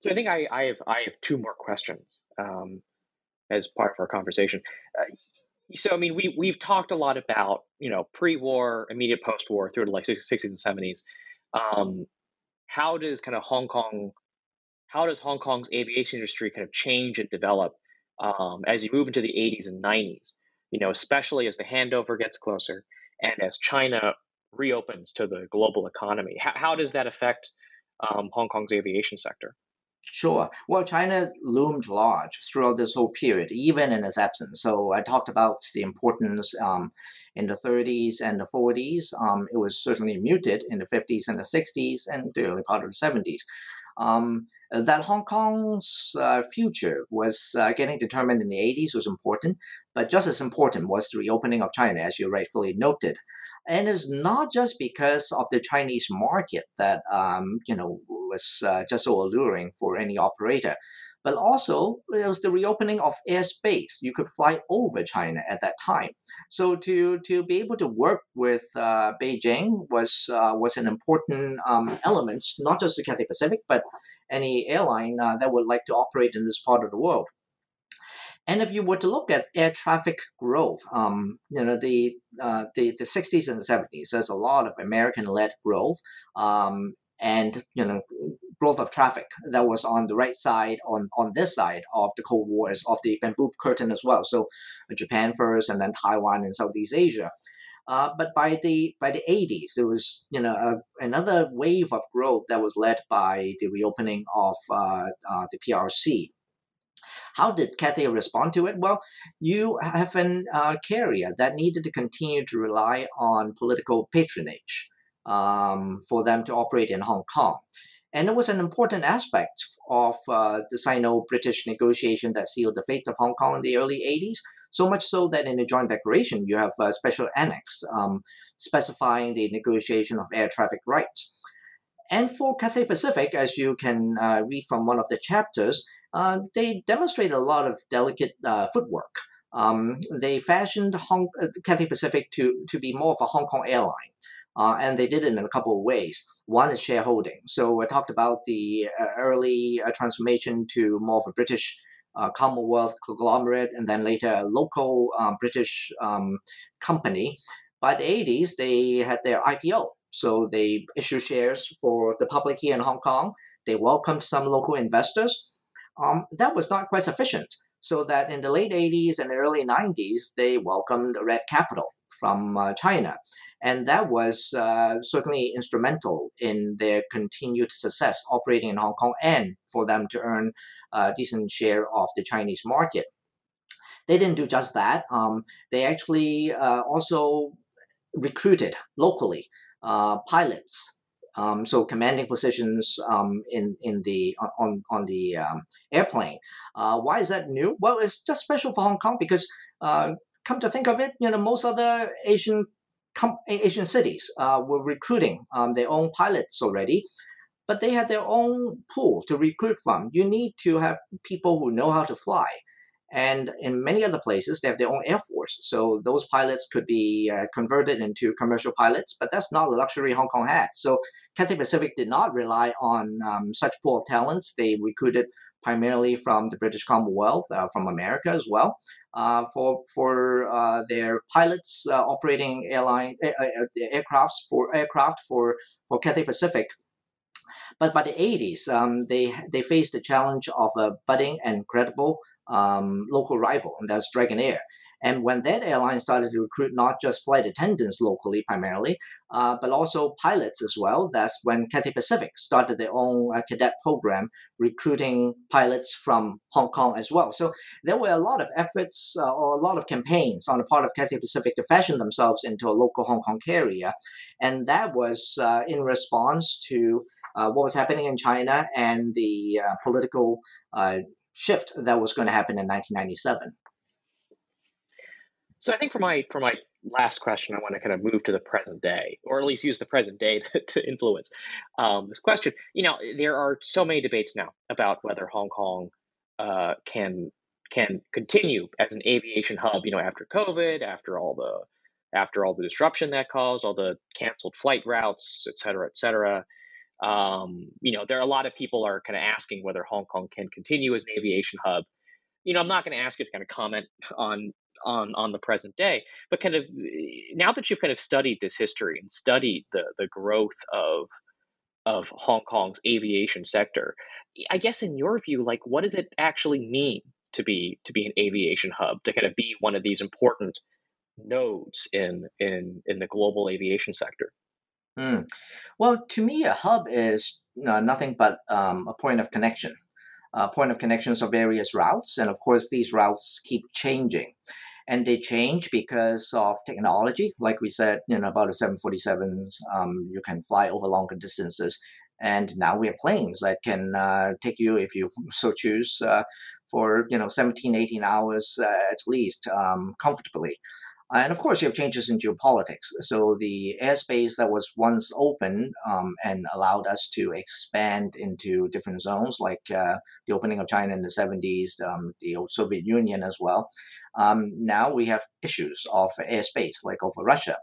so 0.00 0.10
I 0.10 0.14
think 0.14 0.28
I, 0.28 0.46
I 0.50 0.62
have 0.64 0.82
I 0.86 1.02
have 1.04 1.14
two 1.20 1.38
more 1.38 1.54
questions 1.56 2.20
um, 2.38 2.82
as 3.50 3.68
part 3.68 3.92
of 3.92 4.00
our 4.00 4.06
conversation. 4.06 4.60
Uh, 4.98 5.14
so 5.74 5.90
I 5.92 5.96
mean, 5.96 6.14
we 6.14 6.34
we've 6.36 6.58
talked 6.58 6.90
a 6.90 6.96
lot 6.96 7.16
about 7.16 7.62
you 7.78 7.90
know 7.90 8.08
pre-war, 8.12 8.86
immediate 8.90 9.22
post-war 9.22 9.70
through 9.70 9.86
to 9.86 9.90
like 9.90 10.06
sixties 10.06 10.44
and 10.44 10.58
seventies. 10.58 11.04
Um, 11.54 12.06
how 12.66 12.96
does 12.96 13.20
kind 13.20 13.36
of 13.36 13.42
Hong 13.42 13.68
Kong, 13.68 14.12
how 14.92 15.06
does 15.06 15.18
Hong 15.18 15.38
Kong's 15.38 15.70
aviation 15.72 16.18
industry 16.18 16.50
kind 16.50 16.64
of 16.64 16.72
change 16.72 17.18
and 17.18 17.28
develop 17.30 17.74
um, 18.20 18.62
as 18.66 18.84
you 18.84 18.90
move 18.92 19.06
into 19.06 19.22
the 19.22 19.38
eighties 19.38 19.66
and 19.66 19.80
nineties? 19.80 20.34
You 20.70 20.80
know, 20.80 20.90
especially 20.90 21.46
as 21.46 21.56
the 21.56 21.64
handover 21.64 22.18
gets 22.18 22.36
closer 22.36 22.84
and 23.22 23.34
as 23.40 23.58
China 23.58 24.12
reopens 24.52 25.12
to 25.12 25.26
the 25.26 25.46
global 25.50 25.86
economy. 25.86 26.36
How, 26.38 26.52
how 26.54 26.74
does 26.74 26.92
that 26.92 27.06
affect 27.06 27.50
um, 28.00 28.28
Hong 28.32 28.48
Kong's 28.48 28.72
aviation 28.72 29.16
sector? 29.16 29.54
Sure. 30.04 30.50
Well, 30.68 30.84
China 30.84 31.32
loomed 31.42 31.88
large 31.88 32.38
throughout 32.52 32.76
this 32.76 32.92
whole 32.94 33.10
period, 33.10 33.50
even 33.50 33.92
in 33.92 34.04
its 34.04 34.18
absence. 34.18 34.60
So 34.60 34.92
I 34.92 35.00
talked 35.00 35.30
about 35.30 35.56
the 35.74 35.80
importance 35.80 36.54
um, 36.60 36.92
in 37.34 37.46
the 37.46 37.54
30s 37.54 38.16
and 38.22 38.38
the 38.38 38.46
40s. 38.54 39.14
Um, 39.18 39.46
it 39.52 39.56
was 39.56 39.82
certainly 39.82 40.18
muted 40.18 40.64
in 40.68 40.80
the 40.80 40.86
50s 40.86 41.28
and 41.28 41.38
the 41.38 41.42
60s 41.42 42.02
and 42.12 42.30
the 42.34 42.44
early 42.44 42.62
part 42.62 42.84
of 42.84 42.90
the 42.90 43.06
70s. 43.06 43.40
Um, 43.96 44.48
that 44.80 45.04
Hong 45.04 45.24
Kong's 45.24 46.16
uh, 46.18 46.42
future 46.52 47.06
was 47.10 47.54
uh, 47.58 47.72
getting 47.72 47.98
determined 47.98 48.42
in 48.42 48.48
the 48.48 48.56
80s 48.56 48.94
was 48.94 49.06
important, 49.06 49.58
but 49.94 50.10
just 50.10 50.28
as 50.28 50.40
important 50.40 50.88
was 50.88 51.08
the 51.08 51.18
reopening 51.18 51.62
of 51.62 51.72
China, 51.74 52.00
as 52.00 52.18
you 52.18 52.28
rightfully 52.28 52.74
noted. 52.76 53.16
And 53.68 53.88
it's 53.88 54.10
not 54.10 54.52
just 54.52 54.76
because 54.78 55.30
of 55.32 55.46
the 55.50 55.60
Chinese 55.60 56.06
market 56.10 56.64
that 56.78 57.02
um, 57.12 57.58
you 57.66 57.76
know 57.76 58.00
was 58.08 58.62
uh, 58.66 58.84
just 58.88 59.04
so 59.04 59.12
alluring 59.12 59.70
for 59.78 59.96
any 59.96 60.16
operator, 60.18 60.74
but 61.22 61.34
also 61.34 61.98
it 62.12 62.26
was 62.26 62.40
the 62.40 62.50
reopening 62.50 62.98
of 62.98 63.14
airspace. 63.28 63.98
You 64.00 64.12
could 64.14 64.28
fly 64.36 64.60
over 64.68 65.02
China 65.04 65.42
at 65.48 65.60
that 65.60 65.74
time, 65.84 66.10
so 66.48 66.74
to 66.76 67.20
to 67.20 67.44
be 67.44 67.60
able 67.60 67.76
to 67.76 67.86
work 67.86 68.22
with 68.34 68.64
uh, 68.74 69.12
Beijing 69.22 69.86
was 69.90 70.28
uh, 70.32 70.54
was 70.56 70.76
an 70.76 70.88
important 70.88 71.60
um, 71.68 71.96
element, 72.04 72.42
not 72.60 72.80
just 72.80 72.96
to 72.96 73.04
Cathay 73.04 73.26
Pacific, 73.26 73.60
but 73.68 73.84
any 74.30 74.66
airline 74.68 75.18
uh, 75.22 75.36
that 75.36 75.52
would 75.52 75.66
like 75.68 75.84
to 75.86 75.94
operate 75.94 76.32
in 76.34 76.44
this 76.44 76.60
part 76.66 76.84
of 76.84 76.90
the 76.90 76.98
world. 76.98 77.28
And 78.46 78.60
if 78.60 78.72
you 78.72 78.82
were 78.82 78.96
to 78.96 79.06
look 79.10 79.30
at 79.30 79.46
air 79.54 79.70
traffic 79.70 80.18
growth, 80.38 80.80
um, 80.92 81.38
you 81.50 81.64
know 81.64 81.76
the, 81.80 82.14
uh, 82.40 82.64
the 82.74 82.92
the 82.98 83.04
60s 83.04 83.48
and 83.48 83.60
70s, 83.60 84.10
there's 84.10 84.28
a 84.28 84.34
lot 84.34 84.66
of 84.66 84.74
American-led 84.80 85.52
growth, 85.64 86.00
um, 86.34 86.94
and 87.20 87.62
you 87.74 87.84
know 87.84 88.00
growth 88.58 88.80
of 88.80 88.90
traffic 88.90 89.26
that 89.52 89.66
was 89.66 89.84
on 89.84 90.06
the 90.08 90.16
right 90.16 90.34
side 90.34 90.78
on 90.86 91.08
on 91.16 91.32
this 91.34 91.54
side 91.54 91.82
of 91.94 92.10
the 92.16 92.22
Cold 92.22 92.48
War 92.50 92.70
is 92.70 92.84
of 92.88 92.98
the 93.04 93.18
bamboo 93.22 93.50
curtain 93.60 93.92
as 93.92 94.02
well. 94.04 94.24
So 94.24 94.46
Japan 94.96 95.32
first, 95.36 95.70
and 95.70 95.80
then 95.80 95.92
Taiwan 95.92 96.42
and 96.42 96.54
Southeast 96.54 96.94
Asia. 96.94 97.30
Uh, 97.88 98.10
but 98.16 98.28
by 98.34 98.58
the 98.62 98.94
by 99.00 99.10
the 99.10 99.22
80s, 99.28 99.78
it 99.78 99.84
was 99.84 100.26
you 100.30 100.42
know 100.42 100.54
a, 100.54 101.04
another 101.04 101.48
wave 101.52 101.92
of 101.92 102.02
growth 102.12 102.44
that 102.48 102.62
was 102.62 102.74
led 102.76 102.98
by 103.08 103.54
the 103.60 103.68
reopening 103.68 104.24
of 104.34 104.56
uh, 104.70 105.06
uh, 105.30 105.46
the 105.52 105.58
PRC 105.58 106.30
how 107.36 107.52
did 107.52 107.78
Cathay 107.78 108.08
respond 108.08 108.52
to 108.54 108.66
it? 108.66 108.76
Well, 108.78 109.00
you 109.40 109.78
have 109.82 110.16
an 110.16 110.44
uh, 110.52 110.76
carrier 110.86 111.30
that 111.38 111.54
needed 111.54 111.84
to 111.84 111.92
continue 111.92 112.44
to 112.46 112.58
rely 112.58 113.06
on 113.18 113.54
political 113.58 114.08
patronage 114.12 114.88
um, 115.26 115.98
for 116.08 116.24
them 116.24 116.44
to 116.44 116.54
operate 116.54 116.90
in 116.90 117.00
Hong 117.00 117.24
Kong. 117.32 117.58
And 118.14 118.28
it 118.28 118.34
was 118.34 118.48
an 118.48 118.60
important 118.60 119.04
aspect 119.04 119.64
of 119.88 120.16
uh, 120.28 120.60
the 120.70 120.78
Sino 120.78 121.24
British 121.28 121.66
negotiation 121.66 122.34
that 122.34 122.48
sealed 122.48 122.74
the 122.74 122.84
fate 122.86 123.04
of 123.08 123.14
Hong 123.18 123.34
Kong 123.34 123.56
in 123.56 123.62
the 123.62 123.76
early 123.76 124.02
80s. 124.06 124.38
So 124.70 124.88
much 124.88 125.04
so 125.04 125.28
that 125.28 125.46
in 125.46 125.56
the 125.56 125.64
Joint 125.64 125.88
Declaration, 125.88 126.44
you 126.46 126.56
have 126.56 126.72
a 126.80 126.92
special 126.92 127.28
annex 127.36 127.82
um, 127.96 128.22
specifying 128.56 129.34
the 129.34 129.50
negotiation 129.50 130.18
of 130.18 130.26
air 130.34 130.48
traffic 130.52 130.80
rights. 130.86 131.34
And 132.10 132.30
for 132.30 132.56
Cathay 132.56 132.84
Pacific, 132.84 133.34
as 133.34 133.56
you 133.56 133.74
can 133.76 134.16
uh, 134.20 134.42
read 134.46 134.64
from 134.68 134.84
one 134.84 134.98
of 134.98 135.06
the 135.08 135.18
chapters, 135.20 135.82
uh, 136.14 136.40
they 136.54 136.82
demonstrated 136.86 137.32
a 137.32 137.38
lot 137.38 137.66
of 137.66 137.78
delicate 137.90 138.32
uh, 138.44 138.66
footwork. 138.72 139.14
Um, 139.52 140.00
they 140.10 140.38
fashioned 140.38 140.94
Hong, 140.94 141.28
uh, 141.40 141.48
Cathay 141.64 141.86
Pacific 141.86 142.30
to, 142.32 142.64
to 142.68 142.78
be 142.78 142.92
more 142.92 143.12
of 143.12 143.18
a 143.20 143.26
Hong 143.26 143.46
Kong 143.46 143.64
airline. 143.66 144.12
Uh, 144.54 144.76
and 144.80 144.98
they 144.98 145.06
did 145.06 145.24
it 145.24 145.32
in 145.32 145.38
a 145.38 145.48
couple 145.48 145.78
of 145.78 145.84
ways. 145.84 146.42
One 146.46 146.70
is 146.70 146.80
shareholding. 146.80 147.40
So 147.46 147.80
I 147.80 147.86
talked 147.86 148.10
about 148.10 148.44
the 148.44 148.88
uh, 149.00 149.06
early 149.18 149.80
transformation 149.94 150.66
to 150.74 150.98
more 151.00 151.18
of 151.18 151.24
a 151.26 151.32
British 151.32 151.78
uh, 152.14 152.28
Commonwealth 152.30 152.94
conglomerate, 153.04 153.70
and 153.74 153.88
then 153.88 154.04
later 154.04 154.32
a 154.36 154.44
local 154.46 155.08
um, 155.18 155.36
British 155.40 155.90
um, 156.02 156.38
company. 156.80 157.38
By 157.80 157.94
the 157.94 158.04
80s, 158.04 158.56
they 158.58 158.98
had 158.98 159.20
their 159.24 159.40
IPO. 159.40 159.86
So 160.10 160.46
they 160.52 160.84
issued 160.94 161.22
shares 161.22 161.74
for 161.80 162.14
the 162.18 162.26
public 162.26 162.58
here 162.60 162.74
in 162.74 162.80
Hong 162.80 162.98
Kong. 162.98 163.32
They 163.66 163.76
welcomed 163.76 164.22
some 164.22 164.46
local 164.46 164.74
investors 164.74 165.51
um, 166.02 166.26
that 166.38 166.54
was 166.54 166.70
not 166.70 166.88
quite 166.88 167.02
sufficient. 167.02 167.46
So 167.80 168.04
that 168.04 168.30
in 168.30 168.40
the 168.40 168.50
late 168.52 168.72
80s 168.72 169.18
and 169.18 169.30
early 169.32 169.64
90s, 169.64 170.34
they 170.36 170.58
welcomed 170.58 171.16
Red 171.20 171.40
Capital 171.48 171.94
from 172.20 172.56
uh, 172.56 172.72
China. 172.74 173.16
And 173.62 173.86
that 173.86 174.10
was 174.10 174.54
uh, 174.56 174.96
certainly 175.02 175.52
instrumental 175.54 176.30
in 176.40 176.76
their 176.78 177.02
continued 177.10 177.70
success 177.72 178.22
operating 178.30 178.70
in 178.70 178.76
Hong 178.76 178.94
Kong 178.94 179.14
and 179.22 179.56
for 179.72 179.86
them 179.86 180.06
to 180.10 180.20
earn 180.20 180.52
a 180.92 181.12
decent 181.16 181.50
share 181.50 181.86
of 181.94 182.08
the 182.16 182.24
Chinese 182.24 182.62
market. 182.64 183.06
They 184.08 184.18
didn't 184.18 184.36
do 184.36 184.46
just 184.46 184.74
that. 184.74 185.04
Um, 185.12 185.44
they 185.70 185.84
actually 185.84 186.52
uh, 186.52 186.82
also 186.82 187.52
recruited 188.14 188.74
locally 188.96 189.44
uh, 189.82 190.18
pilots 190.28 191.01
um, 191.36 191.64
so 191.64 191.84
commanding 191.84 192.26
positions 192.26 192.98
um, 193.08 193.42
in 193.50 193.76
in 193.82 194.02
the 194.02 194.36
on 194.58 194.82
on 194.90 195.06
the 195.06 195.36
um, 195.36 195.62
airplane. 195.92 196.38
Uh, 196.74 196.98
why 197.00 197.20
is 197.20 197.28
that 197.28 197.48
new? 197.48 197.76
Well, 197.80 197.98
it's 197.98 198.22
just 198.22 198.42
special 198.42 198.72
for 198.72 198.84
Hong 198.84 198.98
Kong 198.98 199.16
because 199.18 199.46
uh, 199.80 200.12
come 200.44 200.60
to 200.60 200.70
think 200.70 200.88
of 200.88 201.00
it, 201.00 201.12
you 201.20 201.30
know, 201.30 201.38
most 201.38 201.64
other 201.64 202.12
Asian 202.26 202.66
com- 203.14 203.38
Asian 203.48 203.86
cities 203.86 204.30
uh, 204.38 204.62
were 204.66 204.82
recruiting 204.82 205.44
um, 205.54 205.74
their 205.74 205.90
own 205.90 206.10
pilots 206.10 206.60
already. 206.62 207.04
But 207.68 207.80
they 207.80 207.90
had 207.90 208.08
their 208.08 208.26
own 208.26 208.82
pool 208.92 209.22
to 209.28 209.36
recruit 209.36 209.78
from. 209.82 210.10
You 210.12 210.24
need 210.24 210.54
to 210.58 210.78
have 210.78 210.98
people 211.24 211.58
who 211.58 211.70
know 211.70 211.92
how 211.92 212.04
to 212.04 212.16
fly. 212.16 212.46
And 213.12 213.50
in 213.60 213.84
many 213.84 214.04
other 214.04 214.20
places, 214.22 214.60
they 214.60 214.68
have 214.68 214.78
their 214.78 214.88
own 214.88 215.02
air 215.06 215.18
force. 215.18 215.58
So 215.62 216.00
those 216.02 216.26
pilots 216.28 216.66
could 216.72 216.86
be 216.86 217.30
uh, 217.32 217.46
converted 217.54 218.00
into 218.00 218.34
commercial 218.34 218.72
pilots, 218.76 219.14
but 219.18 219.30
that's 219.30 219.52
not 219.52 219.68
a 219.68 219.76
luxury 219.76 220.12
Hong 220.12 220.28
Kong 220.28 220.48
had. 220.48 220.68
So 220.72 220.98
Cathay 221.36 221.56
Pacific 221.56 221.94
did 221.96 222.08
not 222.08 222.34
rely 222.34 222.72
on 222.80 223.18
um, 223.26 223.54
such 223.54 223.74
pool 223.82 223.98
of 223.98 224.04
talents. 224.06 224.54
They 224.56 224.78
recruited 224.80 225.26
primarily 225.62 226.16
from 226.16 226.48
the 226.48 226.58
British 226.58 226.84
Commonwealth, 226.84 227.46
uh, 227.50 227.68
from 227.72 227.86
America 227.86 228.30
as 228.30 228.46
well, 228.50 228.76
uh, 229.14 229.44
for 229.54 229.82
for 229.94 230.50
uh, 230.52 230.82
their 230.88 231.20
pilots 231.32 231.86
uh, 231.88 232.04
operating 232.04 232.68
airline 232.70 233.16
aircrafts 233.24 234.46
for 234.50 234.74
aircraft 234.74 235.20
for 235.28 235.56
for 235.88 235.98
Cathay 235.98 236.24
Pacific. 236.24 236.68
But 237.78 237.94
by 237.94 238.02
the 238.02 238.12
80s, 238.12 238.68
um, 238.68 239.06
they 239.06 239.32
they 239.52 239.62
faced 239.62 239.92
the 239.92 240.00
challenge 240.00 240.48
of 240.48 240.70
a 240.76 240.92
budding 241.06 241.38
and 241.44 241.66
credible 241.66 242.18
um, 242.48 243.06
local 243.10 243.38
rival, 243.38 243.74
and 243.80 243.88
that's 243.88 244.10
Dragonair. 244.14 244.58
And 245.02 245.24
when 245.24 245.42
that 245.42 245.64
airline 245.64 245.98
started 245.98 246.30
to 246.30 246.40
recruit 246.40 246.72
not 246.74 247.00
just 247.02 247.24
flight 247.24 247.44
attendants 247.44 248.00
locally 248.00 248.44
primarily, 248.46 248.96
uh, 249.32 249.56
but 249.60 249.70
also 249.70 250.14
pilots 250.22 250.62
as 250.62 250.76
well, 250.78 251.10
that's 251.12 251.40
when 251.42 251.66
Cathay 251.66 251.90
Pacific 251.92 252.38
started 252.38 252.78
their 252.78 252.92
own 252.92 253.30
uh, 253.34 253.42
cadet 253.48 253.74
program 253.82 254.28
recruiting 254.60 255.34
pilots 255.50 255.92
from 255.92 256.40
Hong 256.52 256.68
Kong 256.68 256.96
as 256.96 257.10
well. 257.10 257.32
So 257.32 257.52
there 257.82 257.96
were 257.96 258.10
a 258.10 258.18
lot 258.18 258.40
of 258.40 258.46
efforts 258.56 259.16
uh, 259.18 259.32
or 259.32 259.58
a 259.58 259.62
lot 259.62 259.76
of 259.76 259.86
campaigns 259.86 260.46
on 260.46 260.58
the 260.58 260.64
part 260.64 260.84
of 260.84 260.92
Cathay 260.96 261.18
Pacific 261.18 261.56
to 261.56 261.64
fashion 261.68 261.98
themselves 261.98 262.44
into 262.44 262.68
a 262.68 262.70
local 262.70 263.02
Hong 263.02 263.22
Kong 263.22 263.40
carrier. 263.44 263.92
And 264.40 264.68
that 264.68 264.94
was 264.94 265.36
uh, 265.40 265.62
in 265.66 265.80
response 265.80 266.64
to 266.68 267.04
uh, 267.34 267.50
what 267.50 267.64
was 267.64 267.74
happening 267.74 268.06
in 268.06 268.16
China 268.16 268.68
and 268.76 269.14
the 269.14 269.60
uh, 269.66 269.74
political 269.82 270.40
shift 271.32 271.72
that 271.76 272.00
was 272.00 272.12
going 272.12 272.28
to 272.28 272.34
happen 272.34 272.58
in 272.58 272.66
1997. 272.66 273.52
So 275.58 275.72
I 275.72 275.78
think 275.78 275.92
for 275.92 276.00
my 276.00 276.24
for 276.30 276.40
my 276.40 276.54
last 276.84 277.20
question, 277.20 277.54
I 277.54 277.60
want 277.60 277.74
to 277.74 277.80
kind 277.80 277.92
of 277.92 278.02
move 278.02 278.24
to 278.24 278.32
the 278.32 278.40
present 278.40 278.82
day, 278.82 279.18
or 279.24 279.38
at 279.38 279.46
least 279.46 279.62
use 279.62 279.78
the 279.78 279.86
present 279.86 280.18
day 280.18 280.42
to, 280.68 280.88
influence 280.88 281.30
um, 281.78 282.08
this 282.08 282.18
question. 282.18 282.52
You 282.74 282.82
know, 282.82 282.96
there 283.16 283.36
are 283.36 283.58
so 283.62 283.84
many 283.84 284.00
debates 284.00 284.34
now 284.34 284.50
about 284.70 284.98
whether 285.02 285.26
Hong 285.26 285.48
Kong 285.48 285.90
uh, 286.38 286.74
can 286.84 287.30
can 287.70 288.00
continue 288.12 288.68
as 288.80 288.92
an 288.92 289.02
aviation 289.06 289.56
hub. 289.56 289.82
You 289.84 289.92
know, 289.92 290.00
after 290.00 290.26
COVID, 290.32 290.82
after 290.82 291.18
all 291.18 291.34
the 291.34 292.18
after 292.18 292.44
all 292.44 292.54
the 292.54 292.64
disruption 292.64 293.10
that 293.10 293.28
caused, 293.28 293.64
all 293.64 293.74
the 293.74 293.96
canceled 294.16 294.56
flight 294.56 294.82
routes, 294.84 295.46
et 295.48 295.56
cetera, 295.56 295.86
et 295.86 295.96
cetera. 295.96 296.44
Um, 297.02 297.68
you 297.80 297.92
know, 297.92 298.04
there 298.06 298.18
are 298.18 298.22
a 298.22 298.26
lot 298.26 298.46
of 298.46 298.54
people 298.54 298.84
are 298.84 299.00
kind 299.00 299.16
of 299.16 299.22
asking 299.22 299.64
whether 299.64 299.82
Hong 299.82 300.04
Kong 300.04 300.28
can 300.30 300.48
continue 300.48 300.94
as 300.94 301.02
an 301.02 301.18
aviation 301.18 301.58
hub. 301.64 301.84
You 302.44 302.54
know, 302.54 302.60
I'm 302.60 302.68
not 302.68 302.84
going 302.84 302.96
to 302.96 303.02
ask 303.02 303.18
you 303.18 303.24
to 303.24 303.30
kind 303.30 303.42
of 303.42 303.48
comment 303.48 303.86
on 304.16 304.52
on 304.84 305.14
on 305.14 305.30
the 305.30 305.38
present 305.38 305.76
day 305.76 306.02
but 306.30 306.40
kind 306.40 306.54
of 306.54 306.64
now 307.34 307.52
that 307.52 307.70
you've 307.70 307.80
kind 307.80 307.92
of 307.92 307.98
studied 308.00 308.38
this 308.40 308.56
history 308.56 308.98
and 309.00 309.08
studied 309.10 309.64
the 309.72 309.84
the 309.98 310.08
growth 310.08 310.58
of 310.72 311.06
of 311.86 312.08
Hong 312.08 312.40
Kong's 312.40 312.80
aviation 312.86 313.44
sector 313.44 313.94
i 314.50 314.58
guess 314.58 314.82
in 314.82 314.96
your 314.98 315.20
view 315.20 315.44
like 315.44 315.60
what 315.64 315.82
does 315.82 315.94
it 315.94 316.08
actually 316.18 316.58
mean 316.58 317.00
to 317.32 317.42
be 317.42 317.78
to 317.84 317.92
be 317.92 318.06
an 318.06 318.12
aviation 318.18 318.70
hub 318.76 319.02
to 319.04 319.12
kind 319.12 319.26
of 319.26 319.34
be 319.36 319.54
one 319.60 319.74
of 319.74 319.82
these 319.82 320.00
important 320.00 320.58
nodes 321.18 321.88
in 321.92 322.26
in 322.38 322.82
in 322.86 322.98
the 322.98 323.06
global 323.06 323.48
aviation 323.48 323.94
sector 323.94 324.32
mm. 324.98 325.26
well 325.78 326.04
to 326.08 326.24
me 326.24 326.44
a 326.44 326.52
hub 326.52 326.86
is 326.88 327.42
uh, 327.66 327.80
nothing 327.80 328.14
but 328.18 328.38
um, 328.48 328.86
a 328.88 328.94
point 329.00 329.20
of 329.20 329.30
connection 329.30 329.74
uh, 330.34 330.48
point 330.48 330.70
of 330.70 330.78
connections 330.78 331.22
of 331.22 331.30
various 331.30 331.74
routes 331.74 332.18
and 332.18 332.30
of 332.30 332.38
course 332.44 332.68
these 332.70 332.92
routes 332.92 333.40
keep 333.44 333.62
changing 333.72 334.34
and 334.88 335.06
they 335.06 335.18
change 335.18 335.70
because 335.70 336.32
of 336.34 336.56
technology. 336.66 337.32
Like 337.38 337.60
we 337.60 337.70
said, 337.70 338.00
you 338.08 338.18
know, 338.18 338.28
about 338.28 338.48
the 338.48 338.76
747s, 338.84 339.56
um, 339.74 340.08
you 340.10 340.20
can 340.24 340.42
fly 340.42 340.68
over 340.68 340.86
longer 340.86 341.14
distances. 341.14 341.78
And 342.20 342.52
now 342.56 342.78
we 342.78 342.86
have 342.86 342.96
planes 343.00 343.40
that 343.40 343.58
can 343.64 343.94
uh, 343.96 344.34
take 344.40 344.56
you, 344.58 344.76
if 344.76 344.94
you 344.94 345.10
so 345.30 345.52
choose, 345.52 346.00
uh, 346.00 346.22
for 346.70 347.06
you 347.10 347.18
know 347.18 347.28
17, 347.28 347.74
18 347.74 348.04
hours 348.04 348.58
uh, 348.62 348.92
at 348.92 348.98
least 349.08 349.48
um, 349.48 349.94
comfortably. 350.00 350.56
And 351.14 351.30
of 351.30 351.38
course, 351.38 351.60
you 351.60 351.68
have 351.68 351.74
changes 351.74 352.08
in 352.08 352.18
geopolitics. 352.18 352.88
So 353.00 353.36
the 353.38 353.76
airspace 353.82 354.36
that 354.38 354.50
was 354.50 354.72
once 354.76 355.12
open 355.14 355.72
um, 355.86 356.14
and 356.24 356.46
allowed 356.54 356.86
us 356.86 357.08
to 357.14 357.32
expand 357.32 358.14
into 358.16 358.68
different 358.68 359.02
zones, 359.02 359.36
like 359.38 359.70
uh, 359.74 359.98
the 360.26 360.32
opening 360.32 360.58
of 360.58 360.68
China 360.68 360.94
in 360.94 361.02
the 361.02 361.08
70s, 361.08 361.80
um, 361.86 362.12
the 362.20 362.36
old 362.36 362.50
Soviet 362.50 362.86
Union 362.86 363.22
as 363.22 363.36
well. 363.38 363.68
Um, 364.18 364.52
now 364.56 364.94
we 364.94 365.04
have 365.06 365.22
issues 365.42 365.84
of 365.92 366.10
airspace, 366.30 366.78
like 366.82 367.02
over 367.02 367.22
Russia. 367.22 367.58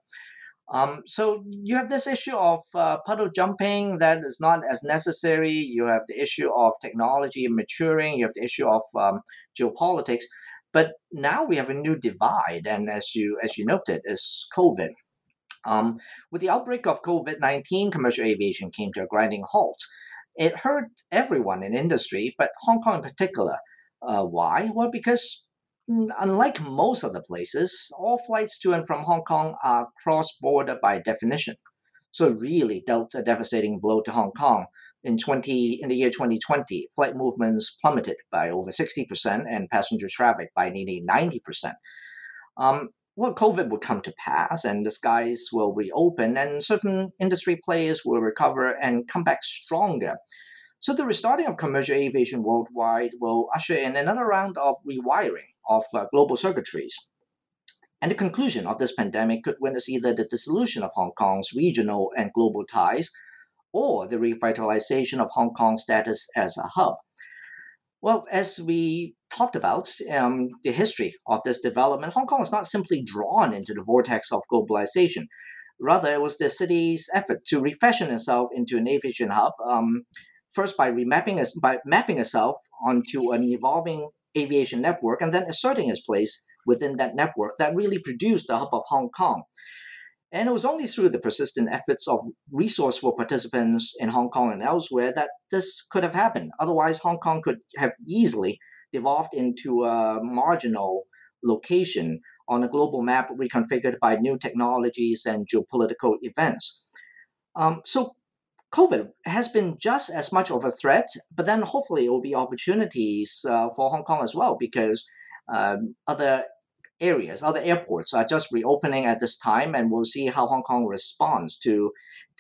Um, 0.72 1.02
so 1.08 1.44
you 1.50 1.76
have 1.76 1.90
this 1.90 2.06
issue 2.06 2.36
of 2.36 2.60
uh, 2.76 3.00
puddle 3.06 3.30
jumping 3.34 3.98
that 3.98 4.20
is 4.24 4.38
not 4.40 4.62
as 4.70 4.84
necessary. 4.84 5.50
You 5.50 5.88
have 5.88 6.04
the 6.08 6.22
issue 6.22 6.52
of 6.54 6.74
technology 6.80 7.48
maturing. 7.48 8.20
You 8.20 8.26
have 8.26 8.36
the 8.36 8.44
issue 8.46 8.68
of 8.68 8.82
um, 8.96 9.22
geopolitics. 9.60 10.26
But 10.72 10.94
now 11.12 11.46
we 11.46 11.56
have 11.56 11.70
a 11.70 11.74
new 11.74 11.98
divide, 11.98 12.68
and 12.68 12.90
as 12.90 13.16
you 13.16 13.38
as 13.44 13.58
you 13.58 13.66
noted, 13.66 14.02
is 14.06 14.48
COVID. 14.56 14.90
Um, 15.66 15.98
with 16.32 16.42
the 16.42 16.50
outbreak 16.50 16.88
of 16.88 17.02
COVID 17.02 17.40
nineteen, 17.40 17.92
commercial 17.92 18.26
aviation 18.26 18.70
came 18.72 18.92
to 18.94 19.04
a 19.04 19.08
grinding 19.08 19.44
halt. 19.50 19.78
It 20.36 20.56
hurt 20.56 20.92
everyone 21.12 21.64
in 21.64 21.74
industry, 21.74 22.36
but 22.38 22.52
Hong 22.62 22.82
Kong 22.82 22.96
in 22.96 23.02
particular. 23.02 23.58
Uh, 24.02 24.24
why? 24.24 24.70
Well, 24.74 24.90
because 24.92 25.48
mm, 25.90 26.10
unlike 26.20 26.62
most 26.62 27.04
other 27.04 27.24
places, 27.28 27.92
all 27.98 28.22
flights 28.26 28.60
to 28.60 28.74
and 28.74 28.86
from 28.88 29.04
Hong 29.04 29.24
Kong 29.24 29.56
are 29.64 29.90
cross 30.04 30.28
border 30.40 30.78
by 30.82 31.00
definition. 31.00 31.56
So 32.12 32.28
it 32.28 32.40
really 32.40 32.82
dealt 32.86 33.14
a 33.16 33.22
devastating 33.22 33.80
blow 33.80 34.02
to 34.02 34.12
Hong 34.12 34.32
Kong. 34.32 34.66
In 35.04 35.18
20 35.18 35.80
in 35.82 35.90
the 35.90 35.96
year 35.96 36.10
2020, 36.10 36.90
flight 36.96 37.16
movements 37.16 37.78
plummeted 37.82 38.18
by 38.32 38.50
over 38.50 38.72
60% 38.72 39.46
and 39.48 39.70
passenger 39.70 40.08
traffic 40.10 40.50
by 40.56 40.70
nearly 40.70 41.04
90%. 41.08 41.74
Um, 42.58 42.90
well, 43.16 43.34
COVID 43.34 43.70
will 43.70 43.80
come 43.80 44.02
to 44.02 44.14
pass 44.18 44.64
and 44.64 44.86
the 44.86 44.92
skies 44.92 45.50
will 45.52 45.74
reopen 45.74 46.38
and 46.38 46.64
certain 46.64 47.10
industry 47.20 47.60
players 47.64 48.04
will 48.06 48.22
recover 48.22 48.78
and 48.82 49.08
come 49.08 49.24
back 49.24 49.44
stronger. 49.44 50.16
So 50.80 50.94
the 50.94 51.06
restarting 51.06 51.46
of 51.46 51.58
commercial 51.58 51.96
aviation 51.96 52.44
worldwide 52.44 53.12
will 53.20 53.50
usher 53.54 53.76
in 53.76 53.98
another 53.98 54.26
round 54.26 54.58
of 54.58 54.78
rewiring 54.90 55.52
of 55.68 55.84
uh, 55.94 56.06
global 56.12 56.38
circuitries. 56.38 57.09
And 58.02 58.10
the 58.10 58.16
conclusion 58.16 58.66
of 58.66 58.78
this 58.78 58.94
pandemic 58.94 59.44
could 59.44 59.58
witness 59.60 59.90
either 59.90 60.14
the 60.14 60.28
dissolution 60.30 60.84
of 60.84 60.92
Hong 60.96 61.12
Kong's 61.18 61.52
regional 61.54 62.12
and 62.16 62.32
global 62.34 62.64
ties 62.64 63.10
or 63.74 64.08
the 64.08 64.18
revitalization 64.18 65.20
of 65.20 65.30
Hong 65.34 65.54
Kong's 65.54 65.84
status 65.84 66.28
as 66.36 66.58
a 66.58 66.68
hub. 66.76 66.96
Well, 68.02 68.26
as 68.32 68.62
we 68.62 69.16
talked 69.30 69.58
about 69.58 69.90
um, 70.12 70.48
the 70.64 70.72
history 70.72 71.14
of 71.28 71.42
this 71.44 71.60
development, 71.60 72.14
Hong 72.14 72.26
Kong 72.26 72.40
was 72.40 72.52
not 72.52 72.66
simply 72.66 73.04
drawn 73.04 73.54
into 73.54 73.74
the 73.74 73.84
vortex 73.84 74.32
of 74.32 74.42
globalization. 74.52 75.28
Rather, 75.82 76.14
it 76.14 76.22
was 76.22 76.38
the 76.38 76.50
city's 76.50 77.10
effort 77.14 77.46
to 77.48 77.62
refashion 77.62 78.12
itself 78.12 78.50
into 78.56 78.78
an 78.78 78.88
aviation 78.88 79.30
hub, 79.30 79.54
um, 79.66 80.04
first 80.52 80.78
by 80.78 80.90
remapping 80.90 81.46
by 81.62 81.80
mapping 81.86 82.20
itself 82.20 82.56
onto 82.86 83.32
an 83.32 83.44
evolving 83.44 84.10
aviation 84.38 84.82
network, 84.82 85.22
and 85.22 85.34
then 85.34 85.44
asserting 85.44 85.90
its 85.90 86.02
place 86.02 86.44
within 86.70 86.96
that 86.98 87.16
network 87.16 87.54
that 87.60 87.76
really 87.76 88.00
produced 88.00 88.48
the 88.48 88.58
hub 88.58 88.70
of 88.72 88.84
Hong 88.88 89.10
Kong. 89.10 89.44
And 90.32 90.48
it 90.48 90.52
was 90.52 90.66
only 90.66 90.86
through 90.86 91.10
the 91.10 91.26
persistent 91.28 91.70
efforts 91.72 92.08
of 92.08 92.20
resourceful 92.52 93.14
participants 93.14 93.94
in 94.00 94.10
Hong 94.10 94.30
Kong 94.30 94.52
and 94.54 94.62
elsewhere 94.62 95.12
that 95.16 95.32
this 95.52 95.82
could 95.82 96.04
have 96.04 96.14
happened. 96.14 96.52
Otherwise, 96.60 97.00
Hong 97.00 97.18
Kong 97.18 97.42
could 97.42 97.60
have 97.78 97.94
easily 98.08 98.60
devolved 98.94 99.34
into 99.34 99.84
a 99.84 100.20
marginal 100.24 101.06
location 101.44 102.22
on 102.48 102.64
a 102.64 102.70
global 102.70 103.02
map 103.02 103.30
reconfigured 103.44 103.98
by 104.00 104.16
new 104.16 104.38
technologies 104.38 105.26
and 105.26 105.48
geopolitical 105.48 106.18
events. 106.22 106.82
Um, 107.56 107.82
so 107.86 108.16
COVID 108.74 109.10
has 109.26 109.50
been 109.50 109.78
just 109.80 110.12
as 110.12 110.32
much 110.32 110.52
of 110.52 110.64
a 110.64 110.72
threat, 110.72 111.08
but 111.36 111.46
then 111.46 111.62
hopefully 111.62 112.06
it 112.06 112.10
will 112.10 112.22
be 112.22 112.36
opportunities 112.36 113.46
uh, 113.50 113.70
for 113.76 113.90
Hong 113.90 114.04
Kong 114.04 114.22
as 114.22 114.36
well 114.36 114.58
because 114.60 115.08
um, 115.52 115.96
other 116.08 116.46
areas, 117.02 117.44
other 117.44 117.62
airports 117.62 118.14
are 118.14 118.26
just 118.26 118.52
reopening 118.52 119.06
at 119.06 119.20
this 119.20 119.38
time, 119.38 119.76
and 119.76 119.92
we'll 119.92 120.06
see 120.06 120.28
how 120.28 120.48
Hong 120.48 120.64
Kong 120.64 120.86
responds 120.86 121.58
to 121.60 121.92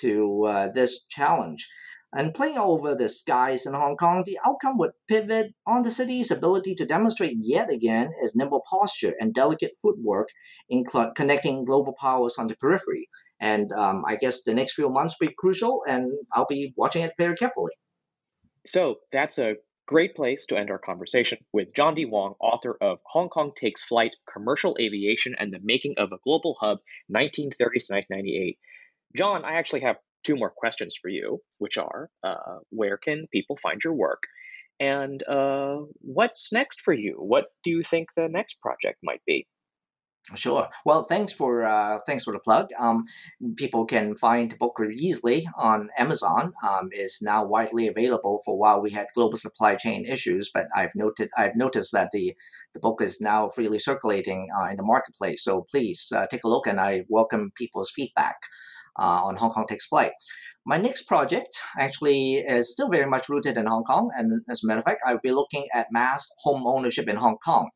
to 0.01 0.45
uh, 0.45 0.68
this 0.74 1.05
challenge. 1.05 1.68
And 2.12 2.34
playing 2.34 2.57
over 2.57 2.95
the 2.95 3.07
skies 3.07 3.68
in 3.68 3.74
Hong 3.74 3.95
Kong, 3.95 4.24
the 4.26 4.39
outcome 4.43 4.80
would 4.80 4.91
pivot 5.07 5.53
on 5.68 5.84
the 5.84 5.91
city's 5.91 6.32
ability 6.32 6.74
to 6.76 6.86
demonstrate 6.86 7.38
yet 7.39 7.72
again 7.72 8.10
its 8.20 8.36
nimble 8.36 8.64
posture 8.68 9.14
and 9.20 9.32
delicate 9.34 9.74
footwork 9.80 10.30
in 10.70 10.88
cl- 10.88 11.12
connecting 11.14 11.66
global 11.66 11.93
powers 12.01 12.36
on 12.39 12.47
the 12.47 12.55
periphery. 12.55 13.10
And 13.39 13.72
um, 13.74 14.03
I 14.07 14.16
guess 14.16 14.41
the 14.41 14.55
next 14.55 14.74
few 14.74 14.89
months 14.89 15.16
will 15.20 15.28
be 15.28 15.36
crucial, 15.38 15.84
and 15.88 16.12
I'll 16.34 16.47
be 16.49 16.74
watching 16.76 17.03
it 17.03 17.14
very 17.18 17.36
carefully. 17.36 17.72
So 18.66 18.95
that's 19.12 19.38
a 19.38 19.57
great 19.89 20.15
place 20.15 20.45
to 20.45 20.55
end 20.55 20.69
our 20.69 20.77
conversation 20.77 21.39
with 21.51 21.73
John 21.73 21.95
D. 21.95 22.05
Wong, 22.05 22.35
author 22.39 22.77
of 22.79 22.99
Hong 23.07 23.27
Kong 23.27 23.51
Takes 23.55 23.81
Flight 23.81 24.15
Commercial 24.31 24.77
Aviation 24.79 25.33
and 25.39 25.51
the 25.51 25.59
Making 25.63 25.95
of 25.97 26.11
a 26.11 26.19
Global 26.23 26.55
Hub, 26.61 26.77
1930s 27.11 27.57
to 27.57 27.93
1998. 27.95 28.59
John, 29.17 29.43
I 29.43 29.53
actually 29.53 29.79
have 29.79 29.95
two 30.23 30.35
more 30.35 30.51
questions 30.55 30.95
for 31.01 31.09
you, 31.09 31.39
which 31.57 31.79
are 31.79 32.11
uh, 32.23 32.59
where 32.69 32.97
can 32.97 33.25
people 33.31 33.57
find 33.57 33.83
your 33.83 33.93
work? 33.93 34.21
And 34.79 35.23
uh, 35.27 35.79
what's 36.01 36.53
next 36.53 36.81
for 36.81 36.93
you? 36.93 37.15
What 37.17 37.45
do 37.63 37.71
you 37.71 37.81
think 37.81 38.09
the 38.15 38.27
next 38.29 38.61
project 38.61 38.99
might 39.01 39.21
be? 39.25 39.47
Sure. 40.36 40.69
Well, 40.86 41.03
thanks 41.03 41.34
for 41.34 41.63
uh, 41.63 41.99
thanks 42.05 42.23
for 42.23 42.34
the 42.34 42.39
plug. 42.39 42.67
Um, 42.80 43.05
people 43.55 43.86
can 43.86 44.15
find 44.15 44.51
the 44.51 44.57
book 44.57 44.80
easily 44.95 45.47
on 45.57 45.89
Amazon. 45.97 46.53
Um, 46.67 46.89
is 46.91 47.19
now 47.21 47.45
widely 47.45 47.88
available. 47.88 48.39
For 48.45 48.53
a 48.53 48.57
while, 48.57 48.82
we 48.82 48.91
had 48.91 49.07
global 49.15 49.38
supply 49.38 49.75
chain 49.75 50.05
issues, 50.05 50.51
but 50.53 50.67
I've 50.75 50.95
noted 50.95 51.30
I've 51.38 51.55
noticed 51.55 51.93
that 51.93 52.11
the 52.11 52.36
the 52.73 52.80
book 52.80 53.01
is 53.01 53.19
now 53.19 53.49
freely 53.49 53.80
circulating 53.80 54.49
uh, 54.55 54.67
in 54.67 54.77
the 54.77 54.84
marketplace. 54.84 55.43
So 55.43 55.65
please 55.71 56.11
uh, 56.15 56.27
take 56.27 56.43
a 56.43 56.49
look, 56.49 56.67
and 56.67 56.80
I 56.80 57.05
welcome 57.09 57.51
people's 57.55 57.91
feedback 57.91 58.38
uh, 58.99 59.21
on 59.23 59.36
Hong 59.38 59.49
Kong 59.49 59.65
Takes 59.67 59.88
Flight. 59.88 60.11
My 60.65 60.77
next 60.77 61.07
project 61.07 61.59
actually 61.80 62.36
is 62.36 62.71
still 62.71 62.89
very 62.89 63.09
much 63.09 63.30
rooted 63.30 63.57
in 63.57 63.65
Hong 63.65 63.84
Kong, 63.84 64.11
and 64.15 64.43
as 64.47 64.63
a 64.63 64.67
matter 64.67 64.80
of 64.80 64.86
fact, 64.86 65.01
I'll 65.05 65.19
be 65.23 65.32
looking 65.32 65.67
at 65.73 65.88
mass 65.91 66.27
home 66.43 66.67
ownership 66.67 67.07
in 67.07 67.15
Hong 67.15 67.38
Kong. 67.43 67.71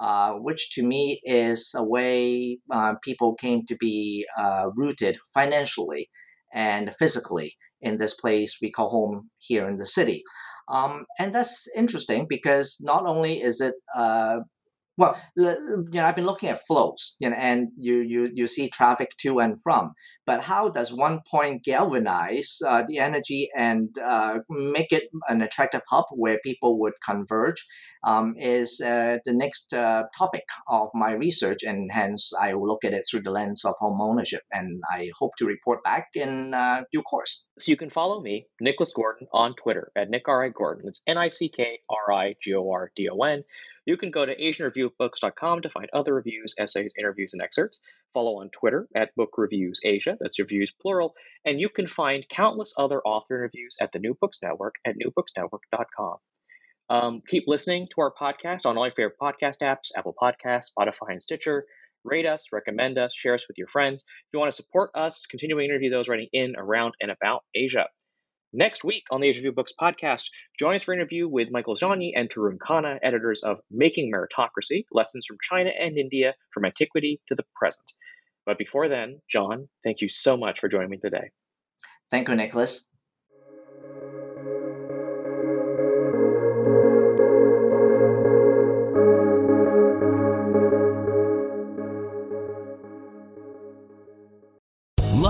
Uh, 0.00 0.34
which 0.34 0.70
to 0.70 0.82
me 0.82 1.20
is 1.24 1.74
a 1.76 1.82
way 1.82 2.58
uh, 2.70 2.94
people 3.02 3.34
came 3.34 3.64
to 3.66 3.76
be 3.76 4.24
uh, 4.38 4.66
rooted 4.76 5.18
financially 5.34 6.08
and 6.54 6.94
physically 6.94 7.52
in 7.80 7.98
this 7.98 8.14
place 8.14 8.58
we 8.62 8.70
call 8.70 8.88
home 8.88 9.28
here 9.38 9.68
in 9.68 9.76
the 9.76 9.86
city. 9.86 10.22
Um, 10.68 11.04
and 11.18 11.34
that's 11.34 11.66
interesting 11.76 12.26
because 12.28 12.76
not 12.80 13.06
only 13.06 13.40
is 13.40 13.60
it 13.60 13.74
uh, 13.94 14.40
well, 14.98 15.16
you 15.36 15.86
know, 15.92 16.04
I've 16.04 16.16
been 16.16 16.26
looking 16.26 16.48
at 16.48 16.66
flows, 16.66 17.14
you 17.20 17.30
know, 17.30 17.36
and 17.38 17.68
you 17.78 18.00
you 18.00 18.30
you 18.34 18.48
see 18.48 18.68
traffic 18.68 19.10
to 19.18 19.38
and 19.38 19.56
from. 19.62 19.92
But 20.26 20.42
how 20.42 20.70
does 20.70 20.92
one 20.92 21.20
point 21.30 21.62
galvanize 21.62 22.58
uh, 22.66 22.82
the 22.84 22.98
energy 22.98 23.48
and 23.56 23.96
uh, 24.02 24.40
make 24.50 24.90
it 24.90 25.04
an 25.28 25.40
attractive 25.40 25.82
hub 25.88 26.06
where 26.10 26.40
people 26.42 26.80
would 26.80 26.94
converge? 27.08 27.64
Um, 28.08 28.34
is 28.38 28.80
uh, 28.80 29.18
the 29.26 29.34
next 29.34 29.74
uh, 29.74 30.04
topic 30.16 30.44
of 30.66 30.88
my 30.94 31.12
research, 31.12 31.62
and 31.62 31.90
hence 31.92 32.32
I 32.40 32.54
will 32.54 32.66
look 32.66 32.84
at 32.84 32.94
it 32.94 33.04
through 33.08 33.20
the 33.20 33.30
lens 33.30 33.66
of 33.66 33.74
home 33.78 34.00
ownership, 34.00 34.42
and 34.50 34.80
I 34.90 35.10
hope 35.18 35.32
to 35.36 35.44
report 35.44 35.84
back 35.84 36.06
in 36.14 36.54
uh, 36.54 36.84
due 36.90 37.02
course. 37.02 37.44
So 37.58 37.70
you 37.70 37.76
can 37.76 37.90
follow 37.90 38.22
me, 38.22 38.46
Nicholas 38.62 38.94
Gordon, 38.94 39.26
on 39.32 39.54
Twitter 39.56 39.92
at 39.94 40.08
Nick 40.08 40.26
R. 40.26 40.44
I. 40.44 40.48
Gordon. 40.48 40.88
It's 40.88 41.02
N 41.06 41.18
I 41.18 41.28
C 41.28 41.50
K 41.50 41.80
R 41.90 42.12
I 42.12 42.36
G 42.42 42.54
O 42.54 42.70
R 42.70 42.90
D 42.96 43.10
O 43.10 43.18
N. 43.18 43.44
You 43.84 43.96
can 43.96 44.10
go 44.10 44.26
to 44.26 44.36
AsianReviewBooks.com 44.36 45.62
to 45.62 45.70
find 45.70 45.88
other 45.92 46.14
reviews, 46.14 46.54
essays, 46.58 46.92
interviews, 46.98 47.32
and 47.32 47.42
excerpts. 47.42 47.80
Follow 48.14 48.40
on 48.40 48.50
Twitter 48.50 48.88
at 48.94 49.14
Book 49.16 49.30
Reviews 49.36 49.80
Asia, 49.84 50.16
that's 50.20 50.38
reviews 50.38 50.70
plural, 50.70 51.14
and 51.44 51.60
you 51.60 51.68
can 51.68 51.86
find 51.86 52.28
countless 52.28 52.74
other 52.76 53.00
author 53.00 53.36
interviews 53.36 53.76
at 53.80 53.92
the 53.92 53.98
New 53.98 54.14
Books 54.20 54.38
Network 54.42 54.76
at 54.86 54.96
newbooksnetwork.com. 54.96 56.18
Um, 56.90 57.20
keep 57.28 57.44
listening 57.46 57.86
to 57.90 58.00
our 58.00 58.12
podcast 58.12 58.64
on 58.64 58.78
all 58.78 58.86
your 58.86 58.94
favorite 58.94 59.18
podcast 59.20 59.58
apps 59.62 59.90
Apple 59.96 60.14
Podcasts, 60.20 60.70
Spotify, 60.78 61.10
and 61.10 61.22
Stitcher. 61.22 61.64
Rate 62.04 62.26
us, 62.26 62.46
recommend 62.52 62.96
us, 62.96 63.14
share 63.14 63.34
us 63.34 63.46
with 63.46 63.58
your 63.58 63.66
friends. 63.66 64.04
If 64.06 64.32
you 64.32 64.38
want 64.38 64.50
to 64.50 64.56
support 64.56 64.90
us, 64.94 65.26
continuing 65.26 65.68
to 65.68 65.72
interview 65.72 65.90
those 65.90 66.08
writing 66.08 66.28
in, 66.32 66.54
around, 66.56 66.94
and 67.00 67.10
about 67.10 67.44
Asia. 67.54 67.86
Next 68.54 68.82
week 68.82 69.02
on 69.10 69.20
the 69.20 69.28
Asia 69.28 69.40
Review 69.40 69.52
Books 69.52 69.74
podcast, 69.78 70.24
join 70.58 70.76
us 70.76 70.82
for 70.82 70.94
an 70.94 71.00
interview 71.00 71.28
with 71.28 71.48
Michael 71.50 71.74
Szonyi 71.76 72.12
and 72.16 72.30
Tarun 72.30 72.56
Khanna, 72.56 72.98
editors 73.02 73.42
of 73.42 73.58
Making 73.70 74.10
Meritocracy 74.10 74.84
Lessons 74.90 75.26
from 75.26 75.36
China 75.42 75.70
and 75.78 75.98
India 75.98 76.34
from 76.54 76.64
Antiquity 76.64 77.20
to 77.28 77.34
the 77.34 77.44
Present. 77.54 77.84
But 78.46 78.56
before 78.56 78.88
then, 78.88 79.20
John, 79.30 79.68
thank 79.84 80.00
you 80.00 80.08
so 80.08 80.38
much 80.38 80.60
for 80.60 80.68
joining 80.68 80.88
me 80.88 80.96
today. 80.96 81.30
Thank 82.10 82.28
you, 82.28 82.36
Nicholas. 82.36 82.90